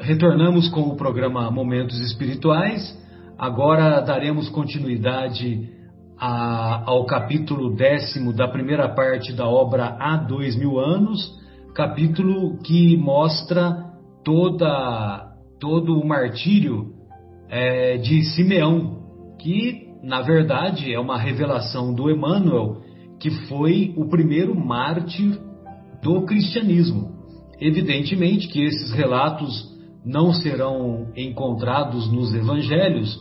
retornamos 0.00 0.68
com 0.70 0.82
o 0.82 0.96
programa 0.96 1.50
Momentos 1.50 2.00
Espirituais. 2.00 2.98
Agora 3.38 4.00
daremos 4.00 4.48
continuidade 4.48 5.68
a, 6.18 6.82
ao 6.86 7.04
capítulo 7.04 7.74
décimo 7.74 8.32
da 8.32 8.48
primeira 8.48 8.88
parte 8.88 9.32
da 9.32 9.46
obra 9.46 9.96
Há 9.98 10.16
Dois 10.16 10.56
Mil 10.56 10.78
Anos, 10.78 11.38
capítulo 11.74 12.58
que 12.62 12.96
mostra 12.96 13.90
toda, 14.24 15.34
todo 15.58 15.98
o 15.98 16.06
martírio 16.06 16.94
é, 17.48 17.98
de 17.98 18.24
Simeão, 18.24 19.00
que 19.38 19.88
na 20.02 20.22
verdade 20.22 20.92
é 20.92 20.98
uma 20.98 21.18
revelação 21.18 21.92
do 21.94 22.10
Emmanuel, 22.10 22.78
que 23.18 23.30
foi 23.48 23.92
o 23.98 24.08
primeiro 24.08 24.58
mártir 24.58 25.38
do 26.02 26.22
cristianismo. 26.22 27.20
Evidentemente 27.60 28.48
que 28.48 28.64
esses 28.64 28.92
relatos 28.92 29.70
não 30.04 30.32
serão 30.32 31.08
encontrados 31.16 32.10
nos 32.10 32.34
evangelhos, 32.34 33.18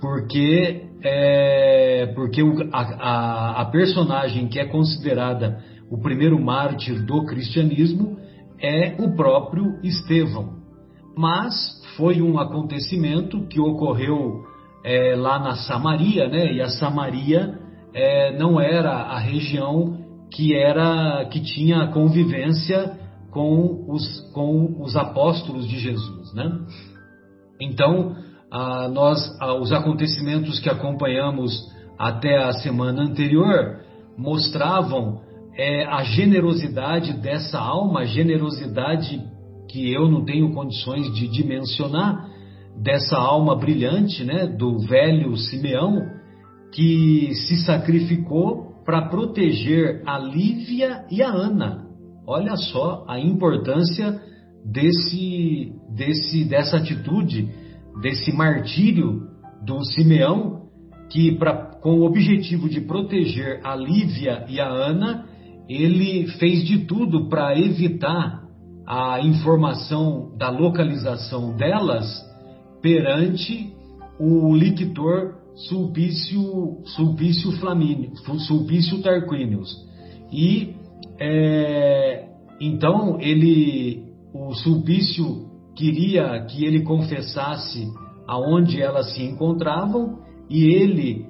porque, 0.00 0.86
é, 1.02 2.12
porque 2.14 2.42
o, 2.42 2.68
a, 2.72 3.62
a, 3.62 3.64
personagem 3.66 4.48
que 4.48 4.58
é 4.58 4.64
considerada 4.64 5.58
o 5.90 6.00
primeiro 6.00 6.40
mártir 6.40 7.04
do 7.04 7.24
cristianismo 7.24 8.16
é 8.60 8.94
o 8.98 9.14
próprio 9.14 9.78
Estevão. 9.82 10.60
Mas 11.16 11.52
foi 11.96 12.22
um 12.22 12.38
acontecimento 12.38 13.46
que 13.48 13.60
ocorreu 13.60 14.44
é, 14.84 15.14
lá 15.16 15.38
na 15.38 15.56
Samaria, 15.56 16.28
né? 16.28 16.52
E 16.52 16.60
a 16.62 16.68
Samaria 16.68 17.58
é, 17.92 18.38
não 18.38 18.60
era 18.60 18.92
a 18.92 19.18
região 19.18 19.98
que 20.32 20.54
era 20.54 21.24
que 21.26 21.40
tinha 21.40 21.88
convivência 21.88 22.99
com 23.30 23.84
os, 23.88 24.20
com 24.32 24.82
os 24.82 24.96
apóstolos 24.96 25.68
de 25.68 25.78
Jesus, 25.78 26.34
né? 26.34 26.50
Então, 27.60 28.16
a, 28.50 28.88
nós, 28.88 29.18
a, 29.40 29.54
os 29.54 29.72
acontecimentos 29.72 30.58
que 30.58 30.68
acompanhamos 30.68 31.52
até 31.98 32.42
a 32.42 32.52
semana 32.52 33.02
anterior 33.02 33.80
mostravam 34.16 35.20
é, 35.56 35.84
a 35.84 36.02
generosidade 36.02 37.12
dessa 37.14 37.58
alma, 37.58 38.06
generosidade 38.06 39.22
que 39.68 39.92
eu 39.92 40.10
não 40.10 40.24
tenho 40.24 40.52
condições 40.52 41.12
de 41.14 41.28
dimensionar, 41.28 42.28
dessa 42.76 43.16
alma 43.16 43.54
brilhante, 43.54 44.24
né, 44.24 44.46
do 44.46 44.78
velho 44.80 45.36
Simeão, 45.36 46.00
que 46.72 47.34
se 47.34 47.64
sacrificou 47.64 48.70
para 48.84 49.08
proteger 49.08 50.02
a 50.06 50.18
Lívia 50.18 51.04
e 51.10 51.22
a 51.22 51.28
Ana. 51.28 51.79
Olha 52.32 52.54
só 52.54 53.04
a 53.08 53.18
importância 53.18 54.22
desse, 54.64 55.72
desse, 55.96 56.44
dessa 56.44 56.76
atitude, 56.76 57.48
desse 58.00 58.30
martírio 58.32 59.22
do 59.66 59.82
Simeão, 59.82 60.68
que 61.10 61.32
pra, 61.32 61.80
com 61.82 61.98
o 61.98 62.04
objetivo 62.04 62.68
de 62.68 62.82
proteger 62.82 63.60
a 63.64 63.74
Lívia 63.74 64.44
e 64.48 64.60
a 64.60 64.68
Ana, 64.68 65.26
ele 65.68 66.28
fez 66.38 66.64
de 66.64 66.86
tudo 66.86 67.28
para 67.28 67.58
evitar 67.58 68.44
a 68.86 69.20
informação 69.20 70.30
da 70.38 70.50
localização 70.50 71.56
delas 71.56 72.06
perante 72.80 73.74
o 74.20 74.54
lictor 74.54 75.34
Sulpício, 75.68 76.78
Sulpício 76.94 77.50
Flamínio, 77.58 78.12
Sulpício 78.46 79.02
Tarquinius. 79.02 79.68
E 80.32 80.78
é, 81.20 82.28
então 82.60 83.20
ele, 83.20 84.02
o 84.32 84.54
Sulpício 84.54 85.50
queria 85.76 86.44
que 86.46 86.64
ele 86.64 86.82
confessasse 86.82 87.86
aonde 88.26 88.80
elas 88.80 89.14
se 89.14 89.22
encontravam 89.22 90.18
e 90.48 90.64
ele 90.64 91.26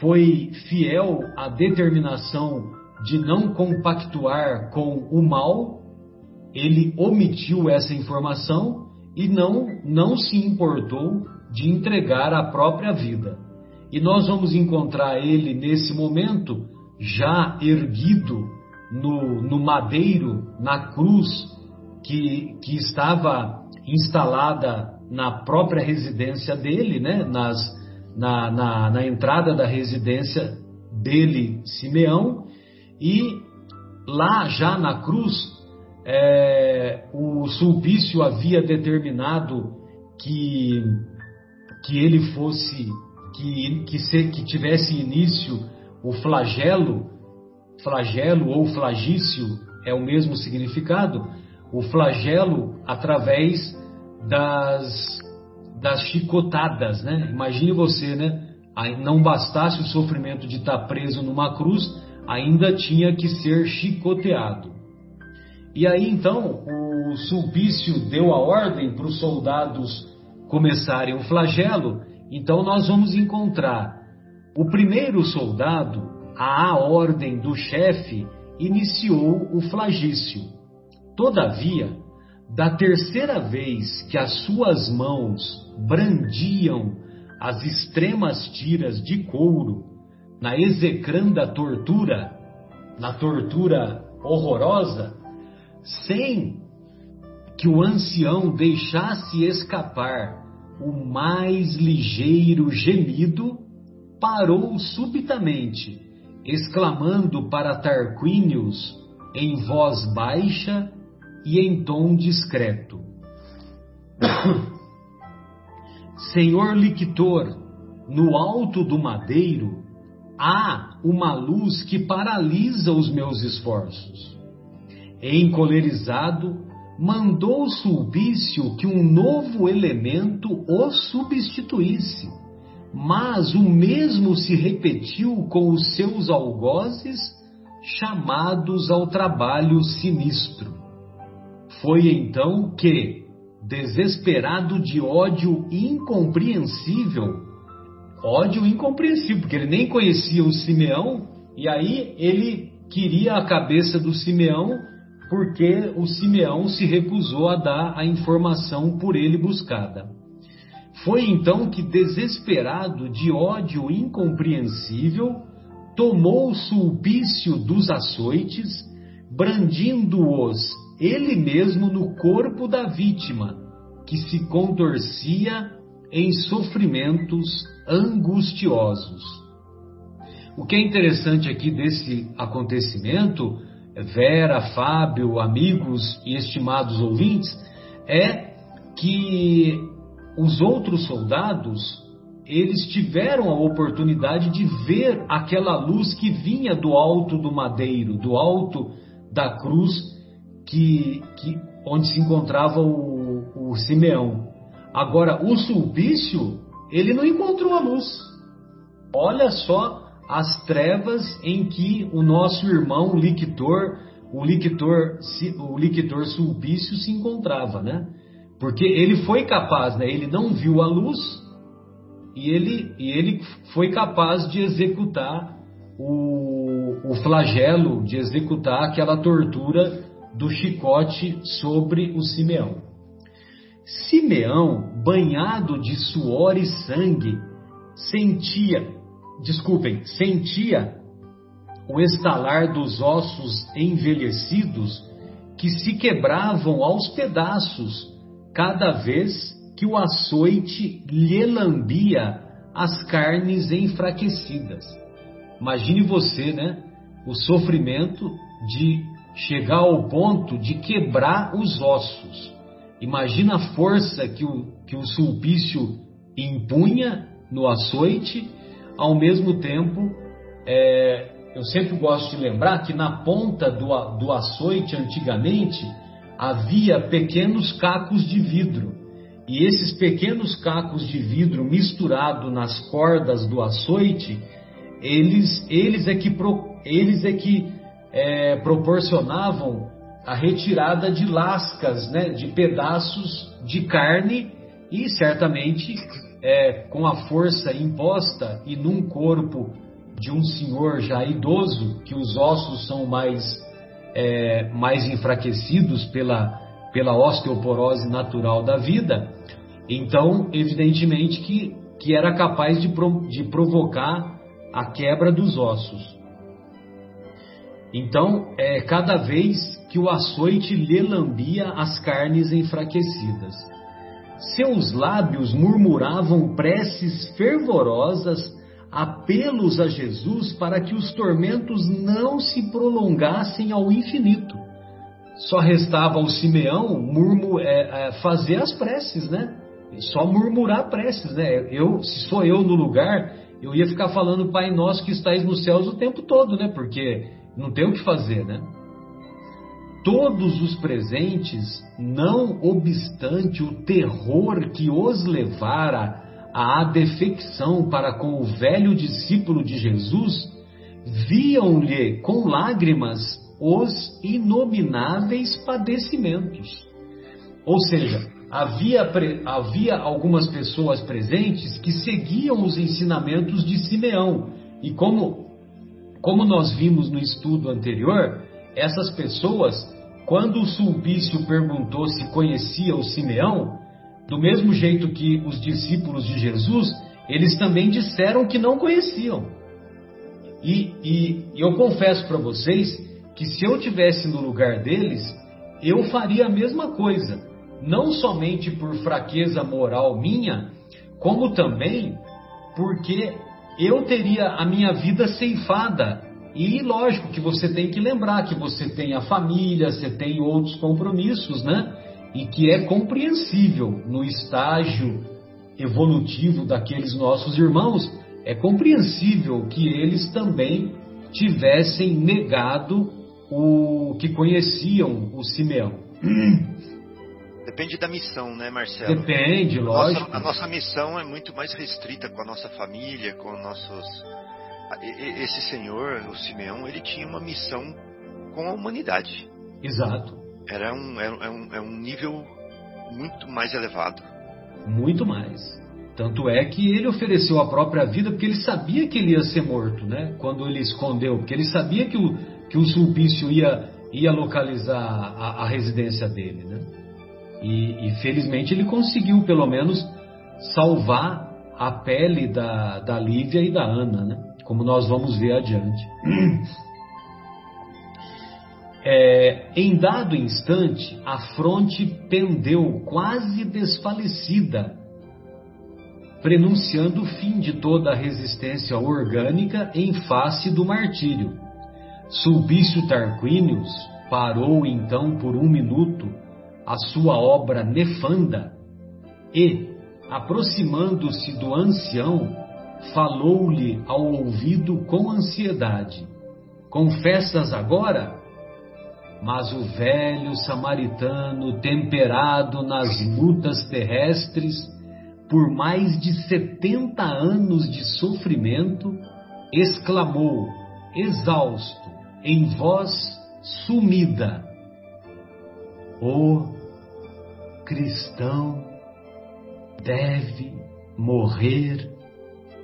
foi 0.00 0.50
fiel 0.68 1.20
à 1.36 1.48
determinação 1.48 2.72
de 3.04 3.18
não 3.18 3.52
compactuar 3.52 4.70
com 4.70 5.08
o 5.10 5.22
mal, 5.22 5.82
ele 6.54 6.94
omitiu 6.96 7.68
essa 7.68 7.92
informação 7.92 8.86
e 9.14 9.28
não, 9.28 9.66
não 9.84 10.16
se 10.16 10.36
importou 10.36 11.26
de 11.52 11.68
entregar 11.68 12.32
a 12.32 12.44
própria 12.50 12.92
vida. 12.92 13.38
E 13.92 14.00
nós 14.00 14.26
vamos 14.26 14.54
encontrar 14.54 15.18
ele 15.18 15.54
nesse 15.54 15.94
momento 15.94 16.66
já 16.98 17.58
erguido 17.60 18.48
no, 18.94 19.42
no 19.42 19.58
madeiro, 19.58 20.54
na 20.60 20.92
cruz 20.92 21.26
que, 22.04 22.56
que 22.62 22.76
estava 22.76 23.64
instalada 23.86 24.94
na 25.10 25.42
própria 25.44 25.84
residência 25.84 26.54
dele, 26.54 27.00
né? 27.00 27.24
Nas, 27.24 27.58
na, 28.16 28.50
na, 28.50 28.90
na 28.90 29.06
entrada 29.06 29.52
da 29.54 29.66
residência 29.66 30.56
dele, 31.02 31.60
Simeão, 31.64 32.46
e 33.00 33.20
lá 34.06 34.48
já 34.48 34.78
na 34.78 35.02
cruz, 35.02 35.34
é, 36.06 37.08
o 37.12 37.48
Sulpício 37.48 38.22
havia 38.22 38.62
determinado 38.62 39.72
que, 40.22 40.82
que 41.84 41.98
ele 41.98 42.32
fosse, 42.32 42.88
que, 43.34 43.84
que, 43.86 43.98
se, 43.98 44.28
que 44.28 44.44
tivesse 44.44 44.94
início 44.94 45.58
o 46.02 46.12
flagelo, 46.12 47.13
flagelo 47.84 48.48
ou 48.48 48.64
flagício 48.66 49.46
é 49.86 49.94
o 49.94 50.00
mesmo 50.00 50.34
significado, 50.36 51.28
o 51.72 51.82
flagelo 51.82 52.80
através 52.86 53.76
das, 54.28 55.20
das 55.80 56.00
chicotadas, 56.08 57.04
né? 57.04 57.28
Imagine 57.30 57.72
você, 57.72 58.16
né? 58.16 58.48
Não 59.04 59.22
bastasse 59.22 59.80
o 59.80 59.86
sofrimento 59.86 60.48
de 60.48 60.56
estar 60.56 60.78
preso 60.86 61.22
numa 61.22 61.54
cruz, 61.56 61.82
ainda 62.26 62.74
tinha 62.74 63.14
que 63.14 63.28
ser 63.28 63.66
chicoteado. 63.66 64.72
E 65.74 65.86
aí 65.86 66.08
então 66.08 66.64
o 67.12 67.16
Sulpício 67.16 68.08
deu 68.08 68.32
a 68.32 68.38
ordem 68.38 68.94
para 68.94 69.06
os 69.06 69.20
soldados 69.20 70.08
começarem 70.48 71.14
o 71.14 71.20
flagelo. 71.24 72.02
Então 72.30 72.62
nós 72.62 72.88
vamos 72.88 73.14
encontrar 73.14 74.00
o 74.56 74.70
primeiro 74.70 75.22
soldado, 75.24 76.13
a 76.36 76.76
ordem 76.78 77.38
do 77.38 77.54
chefe, 77.54 78.26
iniciou 78.58 79.48
o 79.54 79.60
flagício. 79.62 80.42
Todavia, 81.16 81.96
da 82.54 82.70
terceira 82.70 83.40
vez 83.40 84.02
que 84.10 84.18
as 84.18 84.44
suas 84.44 84.88
mãos 84.88 85.42
brandiam 85.86 86.96
as 87.40 87.62
extremas 87.62 88.48
tiras 88.48 89.02
de 89.02 89.24
couro 89.24 89.84
na 90.40 90.58
execranda 90.58 91.46
tortura, 91.46 92.32
na 92.98 93.12
tortura 93.14 94.04
horrorosa, 94.22 95.16
sem 96.06 96.62
que 97.58 97.68
o 97.68 97.82
ancião 97.82 98.54
deixasse 98.54 99.44
escapar 99.44 100.42
o 100.80 100.92
mais 100.92 101.76
ligeiro 101.76 102.70
gemido, 102.70 103.58
parou 104.20 104.78
subitamente, 104.78 106.03
exclamando 106.44 107.48
para 107.48 107.76
Tarquínios 107.76 108.98
em 109.34 109.64
voz 109.64 110.04
baixa 110.14 110.92
e 111.44 111.58
em 111.58 111.84
tom 111.84 112.14
discreto: 112.14 113.00
Senhor 116.32 116.76
lictor, 116.76 117.56
no 118.08 118.36
alto 118.36 118.84
do 118.84 118.98
madeiro 118.98 119.82
há 120.38 120.98
uma 121.02 121.34
luz 121.34 121.82
que 121.84 121.98
paralisa 121.98 122.92
os 122.92 123.10
meus 123.12 123.42
esforços. 123.42 124.34
Encolerizado, 125.22 126.64
mandou 126.98 127.68
Sulpício 127.68 128.76
que 128.76 128.86
um 128.86 129.02
novo 129.02 129.68
elemento 129.68 130.64
o 130.68 130.90
substituísse, 130.90 132.28
mas 132.94 133.54
o 133.54 133.62
mesmo 133.62 134.36
se 134.36 134.54
repetiu 134.54 135.48
com 135.50 135.70
os 135.70 135.96
seus 135.96 136.30
algozes, 136.30 137.18
chamados 137.98 138.90
ao 138.90 139.08
trabalho 139.08 139.82
sinistro. 139.82 140.72
Foi 141.82 142.08
então 142.08 142.74
que, 142.76 143.24
desesperado 143.66 144.78
de 144.78 145.00
ódio 145.00 145.66
incompreensível, 145.72 147.42
ódio 148.22 148.64
incompreensível, 148.64 149.40
porque 149.40 149.56
ele 149.56 149.66
nem 149.66 149.88
conhecia 149.88 150.44
o 150.44 150.52
Simeão, 150.52 151.28
e 151.56 151.68
aí 151.68 152.14
ele 152.16 152.72
queria 152.90 153.34
a 153.34 153.44
cabeça 153.44 153.98
do 153.98 154.14
Simeão, 154.14 154.70
porque 155.28 155.92
o 155.96 156.06
Simeão 156.06 156.68
se 156.68 156.86
recusou 156.86 157.48
a 157.48 157.56
dar 157.56 157.98
a 157.98 158.06
informação 158.06 158.98
por 158.98 159.16
ele 159.16 159.36
buscada. 159.36 160.23
Foi 161.04 161.28
então 161.28 161.68
que, 161.68 161.82
desesperado 161.82 163.10
de 163.10 163.30
ódio 163.30 163.90
incompreensível, 163.90 165.42
tomou 165.94 166.54
sulpício 166.54 167.56
dos 167.56 167.90
açoites, 167.90 168.82
brandindo-os 169.30 170.58
ele 170.98 171.36
mesmo 171.36 171.88
no 171.88 172.16
corpo 172.16 172.66
da 172.66 172.84
vítima, 172.84 173.56
que 174.06 174.16
se 174.16 174.46
contorcia 174.46 175.70
em 176.10 176.32
sofrimentos 176.32 177.46
angustiosos. 177.86 179.22
O 180.56 180.64
que 180.64 180.76
é 180.76 180.80
interessante 180.80 181.48
aqui 181.48 181.70
desse 181.70 182.30
acontecimento, 182.38 183.58
Vera, 184.14 184.60
Fábio, 184.74 185.38
amigos 185.40 186.20
e 186.24 186.36
estimados 186.36 187.00
ouvintes, 187.00 187.50
é 188.06 188.54
que 188.96 189.93
os 190.36 190.60
outros 190.60 191.06
soldados 191.06 192.04
eles 192.46 192.86
tiveram 192.88 193.48
a 193.48 193.58
oportunidade 193.58 194.50
de 194.50 194.64
ver 194.84 195.24
aquela 195.28 195.76
luz 195.76 196.12
que 196.14 196.30
vinha 196.30 196.74
do 196.74 196.92
alto 196.92 197.38
do 197.38 197.50
madeiro, 197.50 198.18
do 198.18 198.36
alto 198.36 198.90
da 199.32 199.56
cruz 199.56 199.90
que, 200.66 201.22
que 201.36 201.58
onde 201.86 202.08
se 202.08 202.20
encontrava 202.20 202.80
o, 202.80 203.70
o 203.70 203.76
Simeão. 203.76 204.48
Agora, 204.92 205.42
o 205.42 205.56
Sulpício, 205.56 206.60
ele 206.90 207.14
não 207.14 207.24
encontrou 207.24 207.72
a 207.74 207.80
luz. 207.80 208.04
Olha 209.14 209.50
só 209.50 210.04
as 210.28 210.64
trevas 210.64 211.22
em 211.42 211.66
que 211.66 212.08
o 212.12 212.22
nosso 212.22 212.66
irmão 212.66 213.16
Lictor, 213.16 213.98
o 214.32 214.44
Lictor, 214.44 215.18
o 215.58 215.78
Lictor 215.78 216.26
Sulpício 216.26 216.96
se 216.96 217.10
encontrava, 217.10 217.82
né? 217.82 218.06
Porque 218.58 218.84
ele 218.84 219.24
foi 219.24 219.44
capaz, 219.44 219.96
né? 219.96 220.06
Ele 220.06 220.26
não 220.26 220.50
viu 220.50 220.80
a 220.80 220.86
luz 220.86 221.18
e 222.36 222.50
ele, 222.50 222.94
e 222.98 223.10
ele 223.10 223.42
foi 223.72 223.90
capaz 223.90 224.50
de 224.50 224.60
executar 224.60 225.56
o, 225.98 227.10
o 227.10 227.14
flagelo, 227.22 228.02
de 228.04 228.16
executar 228.16 228.84
aquela 228.84 229.16
tortura 229.16 230.04
do 230.34 230.50
chicote 230.50 231.38
sobre 231.60 232.12
o 232.12 232.22
Simeão. 232.22 232.82
Simeão, 234.08 235.02
banhado 235.04 235.80
de 235.80 235.94
suor 235.96 236.56
e 236.56 236.66
sangue, 236.66 237.38
sentia, 237.94 238.88
desculpem, 239.42 240.04
sentia 240.04 240.94
o 241.88 242.00
estalar 242.00 242.72
dos 242.72 243.00
ossos 243.00 243.66
envelhecidos 243.76 245.04
que 245.58 245.68
se 245.68 245.94
quebravam 245.94 246.82
aos 246.82 247.08
pedaços 247.08 248.13
cada 248.54 248.92
vez 248.92 249.52
que 249.76 249.84
o 249.84 249.96
açoite 249.96 251.02
lhe 251.10 251.44
lambia 251.44 252.40
as 252.74 253.02
carnes 253.04 253.70
enfraquecidas. 253.72 254.84
Imagine 255.60 256.02
você, 256.02 256.52
né? 256.52 256.82
O 257.26 257.34
sofrimento 257.34 258.30
de 258.68 259.02
chegar 259.34 259.78
ao 259.78 260.08
ponto 260.08 260.58
de 260.58 260.74
quebrar 260.74 261.54
os 261.54 261.80
ossos. 261.82 262.52
Imagina 263.00 263.56
a 263.56 263.74
força 263.74 264.28
que 264.28 264.44
o, 264.44 264.72
que 264.86 264.96
o 264.96 265.04
sulpício 265.04 265.98
impunha 266.36 267.28
no 267.50 267.66
açoite, 267.66 268.48
ao 268.96 269.14
mesmo 269.14 269.60
tempo, 269.60 270.10
é, 270.66 271.52
eu 271.54 271.62
sempre 271.64 271.96
gosto 271.96 272.36
de 272.36 272.42
lembrar 272.42 272.78
que 272.84 272.92
na 272.92 273.24
ponta 273.24 273.70
do, 273.70 273.86
do 274.18 274.32
açoite, 274.32 274.96
antigamente, 274.96 275.84
havia 276.38 277.00
pequenos 277.08 277.72
cacos 277.72 278.28
de 278.28 278.40
vidro. 278.40 278.94
E 279.46 279.64
esses 279.64 279.92
pequenos 279.98 280.56
cacos 280.56 281.06
de 281.06 281.18
vidro 281.18 281.64
misturados 281.64 282.52
nas 282.52 282.80
cordas 282.90 283.46
do 283.46 283.60
açoite, 283.60 284.38
eles, 285.02 285.66
eles 285.68 286.08
é 286.08 286.14
que, 286.14 286.30
pro, 286.30 286.64
eles 286.84 287.24
é 287.24 287.32
que 287.32 287.72
é, 288.12 288.56
proporcionavam 288.56 289.90
a 290.24 290.34
retirada 290.34 291.10
de 291.10 291.26
lascas, 291.26 292.10
né, 292.10 292.30
de 292.30 292.48
pedaços 292.48 293.52
de 293.66 293.82
carne 293.82 294.50
e 294.90 295.08
certamente 295.10 295.94
é, 296.42 296.84
com 296.90 297.06
a 297.06 297.16
força 297.26 297.72
imposta 297.72 298.62
e 298.64 298.76
num 298.76 299.08
corpo 299.08 299.72
de 300.18 300.30
um 300.30 300.42
senhor 300.42 301.00
já 301.00 301.24
idoso, 301.24 302.00
que 302.04 302.14
os 302.14 302.36
ossos 302.36 302.86
são 302.86 303.04
mais, 303.04 303.42
é, 304.14 304.70
mais 304.72 305.04
enfraquecidos 305.04 306.04
pela, 306.06 306.58
pela 306.92 307.16
osteoporose 307.16 308.08
natural 308.08 308.62
da 308.62 308.76
vida, 308.76 309.32
então, 309.88 310.48
evidentemente 310.52 311.40
que, 311.42 311.76
que 312.00 312.14
era 312.14 312.34
capaz 312.34 312.80
de, 312.80 312.88
pro, 312.88 313.28
de 313.28 313.44
provocar 313.44 314.38
a 314.72 314.86
quebra 314.86 315.30
dos 315.30 315.58
ossos. 315.58 316.14
Então, 317.92 318.54
é, 318.58 318.80
cada 318.80 319.16
vez 319.18 319.56
que 319.88 319.98
o 319.98 320.08
açoite 320.08 320.74
lhe 320.74 321.00
lambia 321.00 321.68
as 321.70 322.00
carnes 322.00 322.52
enfraquecidas. 322.52 323.54
Seus 324.56 324.92
lábios 324.92 325.54
murmuravam 325.54 326.56
preces 326.56 327.28
fervorosas, 327.36 328.52
apelos 328.94 329.80
a 329.80 329.88
Jesus 329.88 330.52
para 330.54 330.80
que 330.80 330.94
os 330.94 331.12
tormentos 331.12 331.88
não 331.88 332.38
se 332.38 332.70
prolongassem 332.70 333.72
ao 333.72 333.90
infinito 333.90 334.64
só 335.36 335.58
restava 335.58 336.18
ao 336.18 336.28
Simeão 336.28 337.00
murmur, 337.00 337.60
é, 337.60 338.08
é, 338.08 338.12
fazer 338.22 338.56
as 338.56 338.72
preces, 338.72 339.28
né? 339.30 339.56
Só 340.12 340.26
murmurar 340.26 340.90
preces, 340.90 341.34
né? 341.34 341.68
Eu, 341.70 342.02
se 342.02 342.28
sou 342.28 342.44
eu 342.44 342.62
no 342.62 342.74
lugar, 342.74 343.32
eu 343.62 343.74
ia 343.74 343.86
ficar 343.86 344.08
falando 344.08 344.50
Pai 344.50 344.70
Nosso 344.70 345.04
que 345.04 345.12
estais 345.12 345.44
nos 345.44 345.64
céus 345.64 345.86
o 345.86 345.96
tempo 345.96 346.22
todo, 346.22 346.56
né? 346.56 346.68
Porque 346.68 347.26
não 347.56 347.72
tem 347.72 347.88
o 347.88 347.92
que 347.92 348.04
fazer, 348.04 348.44
né? 348.44 348.60
Todos 350.04 350.60
os 350.60 350.74
presentes, 350.76 351.82
não 351.98 352.60
obstante 352.62 353.62
o 353.62 353.82
terror 353.84 354.70
que 354.70 354.90
os 354.90 355.24
levara 355.24 356.23
à 356.54 356.84
defecção 356.84 357.90
para 357.90 358.14
com 358.14 358.40
o 358.40 358.44
velho 358.44 358.94
discípulo 358.94 359.64
de 359.64 359.76
Jesus, 359.76 360.52
viam-lhe 361.28 362.20
com 362.22 362.46
lágrimas 362.48 363.20
os 363.60 363.92
inomináveis 364.22 365.56
padecimentos. 365.64 366.86
Ou 367.66 367.80
seja, 367.80 368.30
havia, 368.50 369.10
havia 369.44 369.96
algumas 369.96 370.46
pessoas 370.46 371.00
presentes 371.00 371.76
que 371.78 371.90
seguiam 371.90 372.62
os 372.62 372.78
ensinamentos 372.78 373.64
de 373.64 373.78
Simeão. 373.78 374.50
E 374.80 374.92
como, 374.92 375.46
como 376.20 376.44
nós 376.44 376.72
vimos 376.74 377.10
no 377.10 377.18
estudo 377.18 377.68
anterior, 377.68 378.42
essas 378.76 379.10
pessoas, 379.10 379.74
quando 380.24 380.60
o 380.60 380.66
Sulpício 380.66 381.44
perguntou 381.46 382.06
se 382.06 382.24
conhecia 382.32 382.94
o 382.94 383.02
Simeão, 383.02 383.83
do 384.28 384.38
mesmo 384.38 384.72
jeito 384.72 385.08
que 385.08 385.42
os 385.46 385.60
discípulos 385.60 386.24
de 386.26 386.38
Jesus, 386.38 386.90
eles 387.28 387.56
também 387.58 387.90
disseram 387.90 388.46
que 388.46 388.58
não 388.58 388.78
conheciam. 388.78 389.46
E, 390.62 390.94
e, 391.04 391.44
eu 391.56 391.74
confesso 391.74 392.26
para 392.26 392.38
vocês 392.38 392.96
que 393.34 393.44
se 393.44 393.64
eu 393.64 393.78
tivesse 393.78 394.28
no 394.28 394.40
lugar 394.40 394.82
deles, 394.82 395.22
eu 395.82 396.04
faria 396.04 396.46
a 396.46 396.48
mesma 396.48 396.92
coisa, 396.92 397.46
não 397.82 398.12
somente 398.12 398.70
por 398.70 398.94
fraqueza 398.96 399.62
moral 399.62 400.18
minha, 400.18 400.70
como 401.18 401.52
também 401.52 402.16
porque 402.74 403.34
eu 403.78 404.04
teria 404.04 404.48
a 404.48 404.64
minha 404.64 404.92
vida 404.92 405.28
ceifada. 405.28 406.22
E 406.54 406.80
lógico 406.82 407.28
que 407.28 407.40
você 407.40 407.72
tem 407.72 407.90
que 407.90 408.00
lembrar 408.00 408.44
que 408.44 408.54
você 408.54 408.88
tem 408.88 409.12
a 409.12 409.20
família, 409.22 409.90
você 409.90 410.08
tem 410.10 410.40
outros 410.40 410.76
compromissos, 410.76 411.62
né? 411.64 412.03
E 412.34 412.46
que 412.46 412.70
é 412.70 412.84
compreensível 412.84 413.90
no 413.90 414.24
estágio 414.24 415.24
evolutivo 415.78 416.64
daqueles 416.64 417.14
nossos 417.14 417.56
irmãos, 417.56 418.10
é 418.44 418.54
compreensível 418.54 419.66
que 419.68 419.88
eles 419.88 420.30
também 420.32 420.94
tivessem 421.32 422.14
negado 422.14 423.12
o 423.50 424.16
que 424.18 424.30
conheciam 424.30 425.30
o 425.34 425.42
Simeão. 425.42 425.92
Depende 427.64 427.96
da 427.96 428.06
missão, 428.06 428.54
né, 428.54 428.70
Marcelo? 428.70 429.16
Depende, 429.16 429.80
lógico. 429.80 430.20
Nossa, 430.20 430.36
a 430.36 430.40
nossa 430.40 430.66
missão 430.68 431.18
é 431.18 431.24
muito 431.24 431.54
mais 431.56 431.72
restrita 431.74 432.28
com 432.28 432.42
a 432.42 432.44
nossa 432.44 432.68
família, 432.70 433.34
com 433.34 433.50
nossos. 433.60 434.06
Esse 435.40 435.60
senhor, 435.70 436.24
o 436.28 436.36
Simeão, 436.36 436.86
ele 436.86 437.00
tinha 437.00 437.26
uma 437.26 437.40
missão 437.40 437.82
com 438.54 438.68
a 438.68 438.74
humanidade. 438.74 439.50
Exato. 439.82 440.43
Era 440.68 440.94
um, 440.94 441.20
é 441.20 441.50
um, 441.50 441.74
é 441.74 441.80
um 441.80 442.00
nível 442.00 442.44
muito 443.12 443.48
mais 443.48 443.74
elevado. 443.74 444.22
Muito 444.86 445.26
mais. 445.26 445.60
Tanto 446.16 446.48
é 446.48 446.64
que 446.64 446.94
ele 446.94 447.08
ofereceu 447.08 447.60
a 447.60 447.68
própria 447.68 448.04
vida 448.04 448.30
porque 448.30 448.46
ele 448.46 448.56
sabia 448.56 449.08
que 449.08 449.18
ele 449.18 449.32
ia 449.32 449.42
ser 449.42 449.62
morto, 449.62 450.06
né? 450.06 450.34
Quando 450.38 450.66
ele 450.66 450.78
escondeu, 450.80 451.38
porque 451.38 451.52
ele 451.52 451.64
sabia 451.64 452.06
que 452.06 452.16
o, 452.16 452.36
que 452.70 452.78
o 452.78 452.84
Sulpício 452.84 453.50
ia, 453.50 453.90
ia 454.12 454.30
localizar 454.30 454.96
a, 454.96 455.64
a 455.64 455.68
residência 455.68 456.28
dele, 456.28 456.64
né? 456.64 456.80
E, 457.62 458.08
e, 458.08 458.14
felizmente 458.16 458.74
ele 458.74 458.84
conseguiu 458.84 459.42
pelo 459.42 459.66
menos 459.66 460.06
salvar 460.74 461.50
a 461.76 461.90
pele 461.90 462.46
da, 462.46 463.00
da 463.00 463.18
Lívia 463.18 463.62
e 463.62 463.72
da 463.72 463.82
Ana, 463.82 464.24
né? 464.24 464.38
Como 464.64 464.84
nós 464.84 465.08
vamos 465.08 465.36
ver 465.38 465.52
adiante. 465.52 466.02
É, 469.06 469.66
em 469.76 469.98
dado 469.98 470.34
instante, 470.34 471.20
a 471.26 471.38
fronte 471.54 472.06
pendeu 472.30 473.02
quase 473.04 473.62
desfalecida, 473.66 474.96
prenunciando 476.40 477.22
o 477.22 477.26
fim 477.26 477.60
de 477.60 477.74
toda 477.74 478.12
a 478.12 478.14
resistência 478.14 478.96
orgânica 478.96 479.90
em 479.94 480.14
face 480.26 480.70
do 480.70 480.86
martírio. 480.86 481.52
Sulpício 482.30 483.06
Tarquinius 483.06 483.90
parou 484.30 484.86
então 484.86 485.36
por 485.36 485.54
um 485.54 485.68
minuto 485.68 486.26
a 486.86 486.96
sua 486.96 487.36
obra 487.36 487.84
nefanda 487.84 488.72
e, 489.54 489.86
aproximando-se 490.30 491.52
do 491.58 491.74
ancião, 491.74 492.56
falou-lhe 493.12 494.02
ao 494.06 494.24
ouvido 494.24 495.04
com 495.04 495.30
ansiedade: 495.30 496.26
Confessas 496.88 497.70
agora? 497.74 498.43
Mas 499.42 499.72
o 499.72 499.84
velho 499.96 500.54
samaritano, 500.56 501.80
temperado 501.80 502.82
nas 502.82 503.20
lutas 503.36 503.84
terrestres, 503.88 504.74
por 505.48 505.70
mais 505.70 506.18
de 506.20 506.32
setenta 506.48 507.22
anos 507.24 507.90
de 507.90 508.04
sofrimento, 508.18 509.14
exclamou, 509.72 510.68
exausto, 511.14 512.10
em 512.42 512.66
voz 512.76 513.10
sumida: 513.86 514.64
O 516.20 516.74
cristão 517.84 518.84
deve 520.02 520.72
morrer 521.16 522.10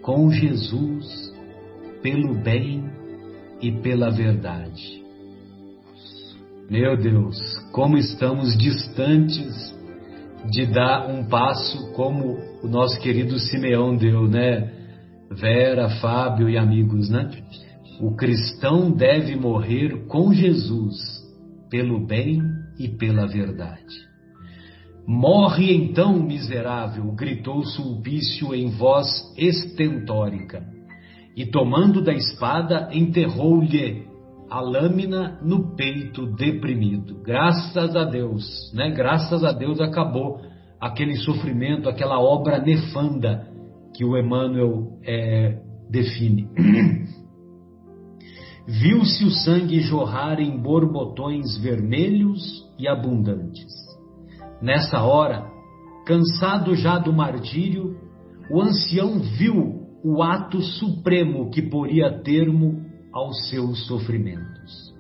com 0.03 0.31
Jesus 0.31 1.35
pelo 2.03 2.35
bem 2.35 2.85
e 3.61 3.73
pela 3.73 4.11
verdade. 4.11 5.00
Meu 6.71 6.97
Deus, 6.97 7.37
como 7.73 7.99
estamos 7.99 8.57
distantes 8.57 9.77
de 10.53 10.67
dar 10.67 11.11
um 11.11 11.25
passo 11.25 11.93
como 11.95 12.39
o 12.63 12.69
nosso 12.69 13.01
querido 13.01 13.41
Simeão 13.41 13.97
deu, 13.97 14.29
né? 14.29 14.71
Vera, 15.33 15.91
Fábio 16.01 16.49
e 16.49 16.57
amigos, 16.57 17.11
né? 17.11 17.29
O 18.01 18.15
cristão 18.15 18.93
deve 18.93 19.35
morrer 19.35 20.07
com 20.07 20.33
Jesus 20.33 20.95
pelo 21.69 22.07
bem 22.07 22.41
e 22.79 22.87
pela 22.87 23.27
verdade. 23.27 24.09
Morre 25.05 25.75
então, 25.75 26.23
miserável! 26.23 27.11
gritou 27.17 27.65
Sulpício 27.65 28.55
em 28.55 28.71
voz 28.71 29.09
estentórica. 29.37 30.65
E 31.37 31.47
tomando 31.47 32.01
da 32.01 32.13
espada, 32.13 32.91
enterrou-lhe 32.93 34.09
a 34.51 34.61
lâmina 34.61 35.39
no 35.43 35.77
peito 35.77 36.27
deprimido. 36.35 37.23
Graças 37.23 37.95
a 37.95 38.05
Deus, 38.05 38.73
né? 38.75 38.91
Graças 38.91 39.45
a 39.45 39.53
Deus 39.53 39.81
acabou 39.81 40.41
aquele 40.81 41.15
sofrimento, 41.17 41.89
aquela 41.89 42.21
obra 42.21 42.59
nefanda 42.59 43.47
que 43.95 44.05
o 44.05 44.19
Emmanuel 44.19 44.99
é, 45.05 45.61
define. 45.89 46.49
Viu-se 48.67 49.25
o 49.25 49.31
sangue 49.31 49.81
jorrar 49.81 50.41
em 50.41 50.61
borbotões 50.61 51.57
vermelhos 51.59 52.69
e 52.79 52.89
abundantes. 52.89 53.73
Nessa 54.61 55.03
hora, 55.03 55.47
cansado 56.07 56.75
já 56.75 56.99
do 56.99 57.13
martírio, 57.13 57.97
o 58.51 58.61
ancião 58.61 59.21
viu 59.21 59.81
o 60.05 60.23
ato 60.23 60.61
supremo 60.61 61.51
que 61.51 61.63
poria 61.63 62.21
termo 62.23 62.90
aos 63.13 63.49
seus 63.49 63.87
sofrimentos. 63.87 64.95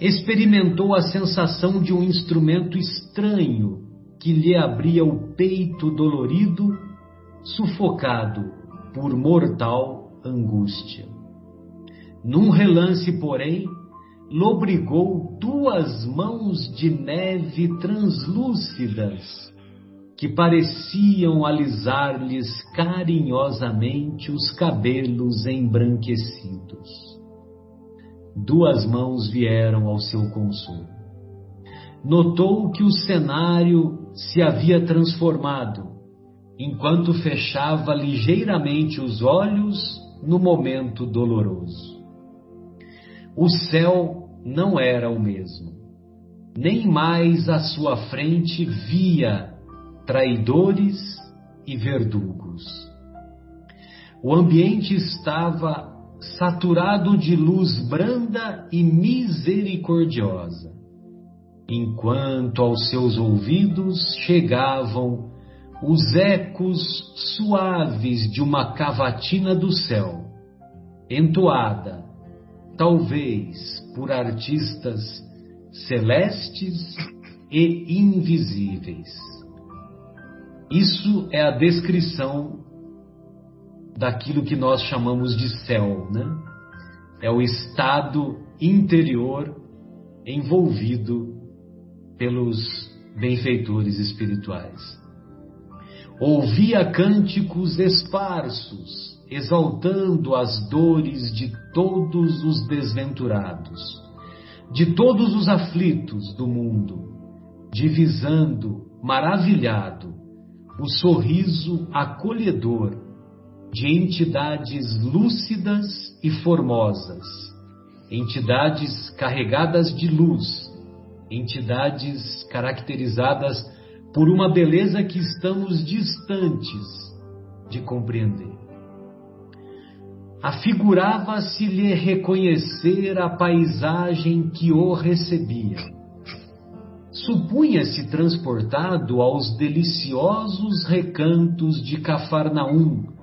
Experimentou 0.00 0.94
a 0.94 1.02
sensação 1.02 1.82
de 1.82 1.92
um 1.92 2.02
instrumento 2.02 2.76
estranho 2.76 3.84
que 4.20 4.32
lhe 4.32 4.56
abria 4.56 5.04
o 5.04 5.34
peito 5.34 5.90
dolorido, 5.90 6.76
sufocado 7.42 8.50
por 8.94 9.14
mortal 9.14 10.12
angústia. 10.24 11.06
Num 12.24 12.48
relance, 12.48 13.20
porém, 13.20 13.66
lobrigou 14.30 15.36
duas 15.38 16.06
mãos 16.06 16.74
de 16.74 16.88
neve 16.88 17.68
translúcidas 17.78 19.52
que 20.16 20.28
pareciam 20.28 21.44
alisar-lhes 21.44 22.48
carinhosamente 22.74 24.30
os 24.32 24.50
cabelos 24.52 25.44
embranquecidos. 25.44 27.13
Duas 28.36 28.84
mãos 28.86 29.30
vieram 29.30 29.86
ao 29.86 29.98
seu 29.98 30.30
consolo. 30.30 30.88
Notou 32.04 32.70
que 32.70 32.82
o 32.82 32.90
cenário 32.90 34.10
se 34.14 34.42
havia 34.42 34.84
transformado, 34.84 35.94
enquanto 36.58 37.14
fechava 37.14 37.94
ligeiramente 37.94 39.00
os 39.00 39.22
olhos 39.22 40.00
no 40.22 40.38
momento 40.38 41.06
doloroso. 41.06 42.02
O 43.36 43.48
céu 43.48 44.28
não 44.44 44.78
era 44.78 45.10
o 45.10 45.20
mesmo. 45.20 45.72
Nem 46.56 46.86
mais 46.86 47.48
à 47.48 47.58
sua 47.58 47.96
frente 48.08 48.64
via 48.64 49.54
traidores 50.06 50.96
e 51.66 51.76
verdugos. 51.76 52.62
O 54.22 54.34
ambiente 54.34 54.94
estava 54.94 55.93
saturado 56.38 57.16
de 57.16 57.36
luz 57.36 57.78
branda 57.88 58.68
e 58.72 58.82
misericordiosa, 58.82 60.72
enquanto 61.68 62.62
aos 62.62 62.88
seus 62.90 63.16
ouvidos 63.16 63.98
chegavam 64.26 65.30
os 65.82 66.14
ecos 66.14 66.80
suaves 67.36 68.30
de 68.32 68.40
uma 68.42 68.72
cavatina 68.72 69.54
do 69.54 69.70
céu, 69.72 70.24
entoada, 71.10 72.04
talvez 72.76 73.56
por 73.94 74.10
artistas 74.10 75.00
celestes 75.88 76.96
e 77.50 77.98
invisíveis. 77.98 79.08
Isso 80.70 81.28
é 81.30 81.42
a 81.42 81.50
descrição 81.50 82.63
daquilo 83.96 84.42
que 84.42 84.56
nós 84.56 84.82
chamamos 84.82 85.36
de 85.36 85.48
céu, 85.66 86.08
né? 86.10 86.24
É 87.20 87.30
o 87.30 87.40
estado 87.40 88.38
interior 88.60 89.54
envolvido 90.26 91.34
pelos 92.18 92.58
benfeitores 93.18 93.98
espirituais. 93.98 94.80
Ouvia 96.20 96.90
cânticos 96.90 97.78
esparsos, 97.78 99.18
exaltando 99.30 100.34
as 100.34 100.68
dores 100.68 101.34
de 101.34 101.52
todos 101.72 102.44
os 102.44 102.66
desventurados, 102.68 103.80
de 104.72 104.94
todos 104.94 105.34
os 105.34 105.48
aflitos 105.48 106.34
do 106.36 106.46
mundo, 106.46 107.12
divisando, 107.72 108.86
maravilhado, 109.02 110.14
o 110.78 110.88
sorriso 110.88 111.88
acolhedor 111.92 113.03
de 113.74 113.88
entidades 113.88 115.02
lúcidas 115.02 115.84
e 116.22 116.30
formosas, 116.30 117.26
entidades 118.08 119.10
carregadas 119.18 119.92
de 119.96 120.06
luz, 120.06 120.70
entidades 121.28 122.44
caracterizadas 122.52 123.68
por 124.14 124.28
uma 124.28 124.48
beleza 124.48 125.02
que 125.02 125.18
estamos 125.18 125.84
distantes 125.84 126.86
de 127.68 127.80
compreender. 127.80 128.54
Afigurava-se-lhe 130.40 131.94
reconhecer 131.94 133.18
a 133.18 133.28
paisagem 133.28 134.50
que 134.50 134.70
o 134.70 134.92
recebia 134.92 135.94
supunha-se 137.14 138.08
transportado 138.08 139.22
aos 139.22 139.56
deliciosos 139.56 140.84
recantos 140.86 141.82
de 141.84 141.98
Cafarnaum, 141.98 143.13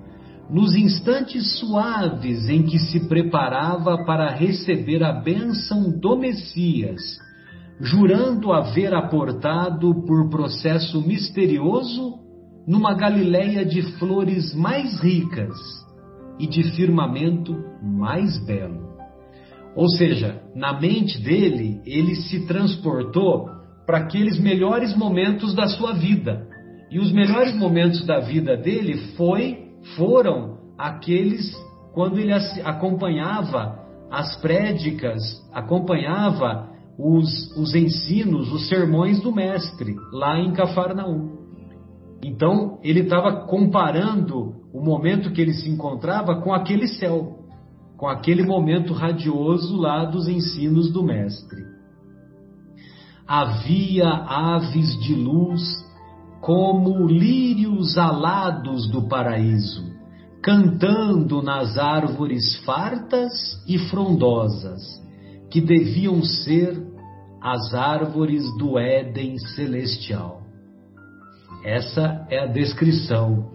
nos 0.50 0.74
instantes 0.74 1.58
suaves 1.58 2.48
em 2.48 2.62
que 2.62 2.78
se 2.78 3.08
preparava 3.08 4.04
para 4.04 4.30
receber 4.30 5.02
a 5.02 5.12
bênção 5.12 5.90
do 5.98 6.16
Messias, 6.16 7.00
jurando 7.80 8.52
haver 8.52 8.94
aportado 8.94 9.94
por 10.06 10.28
processo 10.28 11.00
misterioso 11.00 12.20
numa 12.66 12.94
Galileia 12.94 13.64
de 13.64 13.82
flores 13.98 14.54
mais 14.54 15.00
ricas 15.00 15.56
e 16.38 16.46
de 16.46 16.62
firmamento 16.72 17.56
mais 17.82 18.38
belo. 18.44 18.92
Ou 19.74 19.88
seja, 19.88 20.42
na 20.54 20.78
mente 20.78 21.20
dele, 21.22 21.80
ele 21.86 22.14
se 22.14 22.46
transportou 22.46 23.46
para 23.86 23.98
aqueles 23.98 24.38
melhores 24.38 24.96
momentos 24.96 25.54
da 25.54 25.66
sua 25.66 25.92
vida. 25.92 26.46
E 26.90 26.98
os 26.98 27.10
melhores 27.10 27.56
momentos 27.56 28.04
da 28.06 28.20
vida 28.20 28.56
dele 28.56 28.98
foi, 29.16 29.61
foram 29.96 30.58
aqueles 30.78 31.54
quando 31.92 32.18
ele 32.18 32.32
acompanhava 32.64 33.80
as 34.10 34.36
prédicas, 34.40 35.20
acompanhava 35.52 36.70
os, 36.98 37.56
os 37.56 37.74
ensinos, 37.74 38.52
os 38.52 38.68
sermões 38.68 39.20
do 39.20 39.32
Mestre, 39.32 39.94
lá 40.12 40.38
em 40.38 40.52
Cafarnaum. 40.52 41.38
Então, 42.22 42.78
ele 42.82 43.00
estava 43.00 43.46
comparando 43.46 44.54
o 44.72 44.80
momento 44.80 45.32
que 45.32 45.40
ele 45.40 45.54
se 45.54 45.68
encontrava 45.68 46.40
com 46.40 46.52
aquele 46.52 46.86
céu, 46.86 47.38
com 47.96 48.06
aquele 48.06 48.42
momento 48.42 48.92
radioso 48.92 49.76
lá 49.76 50.04
dos 50.04 50.28
ensinos 50.28 50.92
do 50.92 51.02
Mestre. 51.02 51.62
Havia 53.26 54.08
aves 54.08 54.98
de 55.00 55.14
luz 55.14 55.60
como 56.42 57.06
lírios 57.06 57.96
alados 57.96 58.90
do 58.90 59.02
paraíso, 59.02 59.92
cantando 60.42 61.40
nas 61.40 61.78
árvores 61.78 62.56
fartas 62.64 63.32
e 63.64 63.78
frondosas, 63.78 64.82
que 65.48 65.60
deviam 65.60 66.20
ser 66.24 66.84
as 67.40 67.72
árvores 67.72 68.44
do 68.58 68.76
Éden 68.76 69.38
celestial. 69.54 70.42
Essa 71.64 72.26
é 72.28 72.40
a 72.40 72.46
descrição 72.46 73.48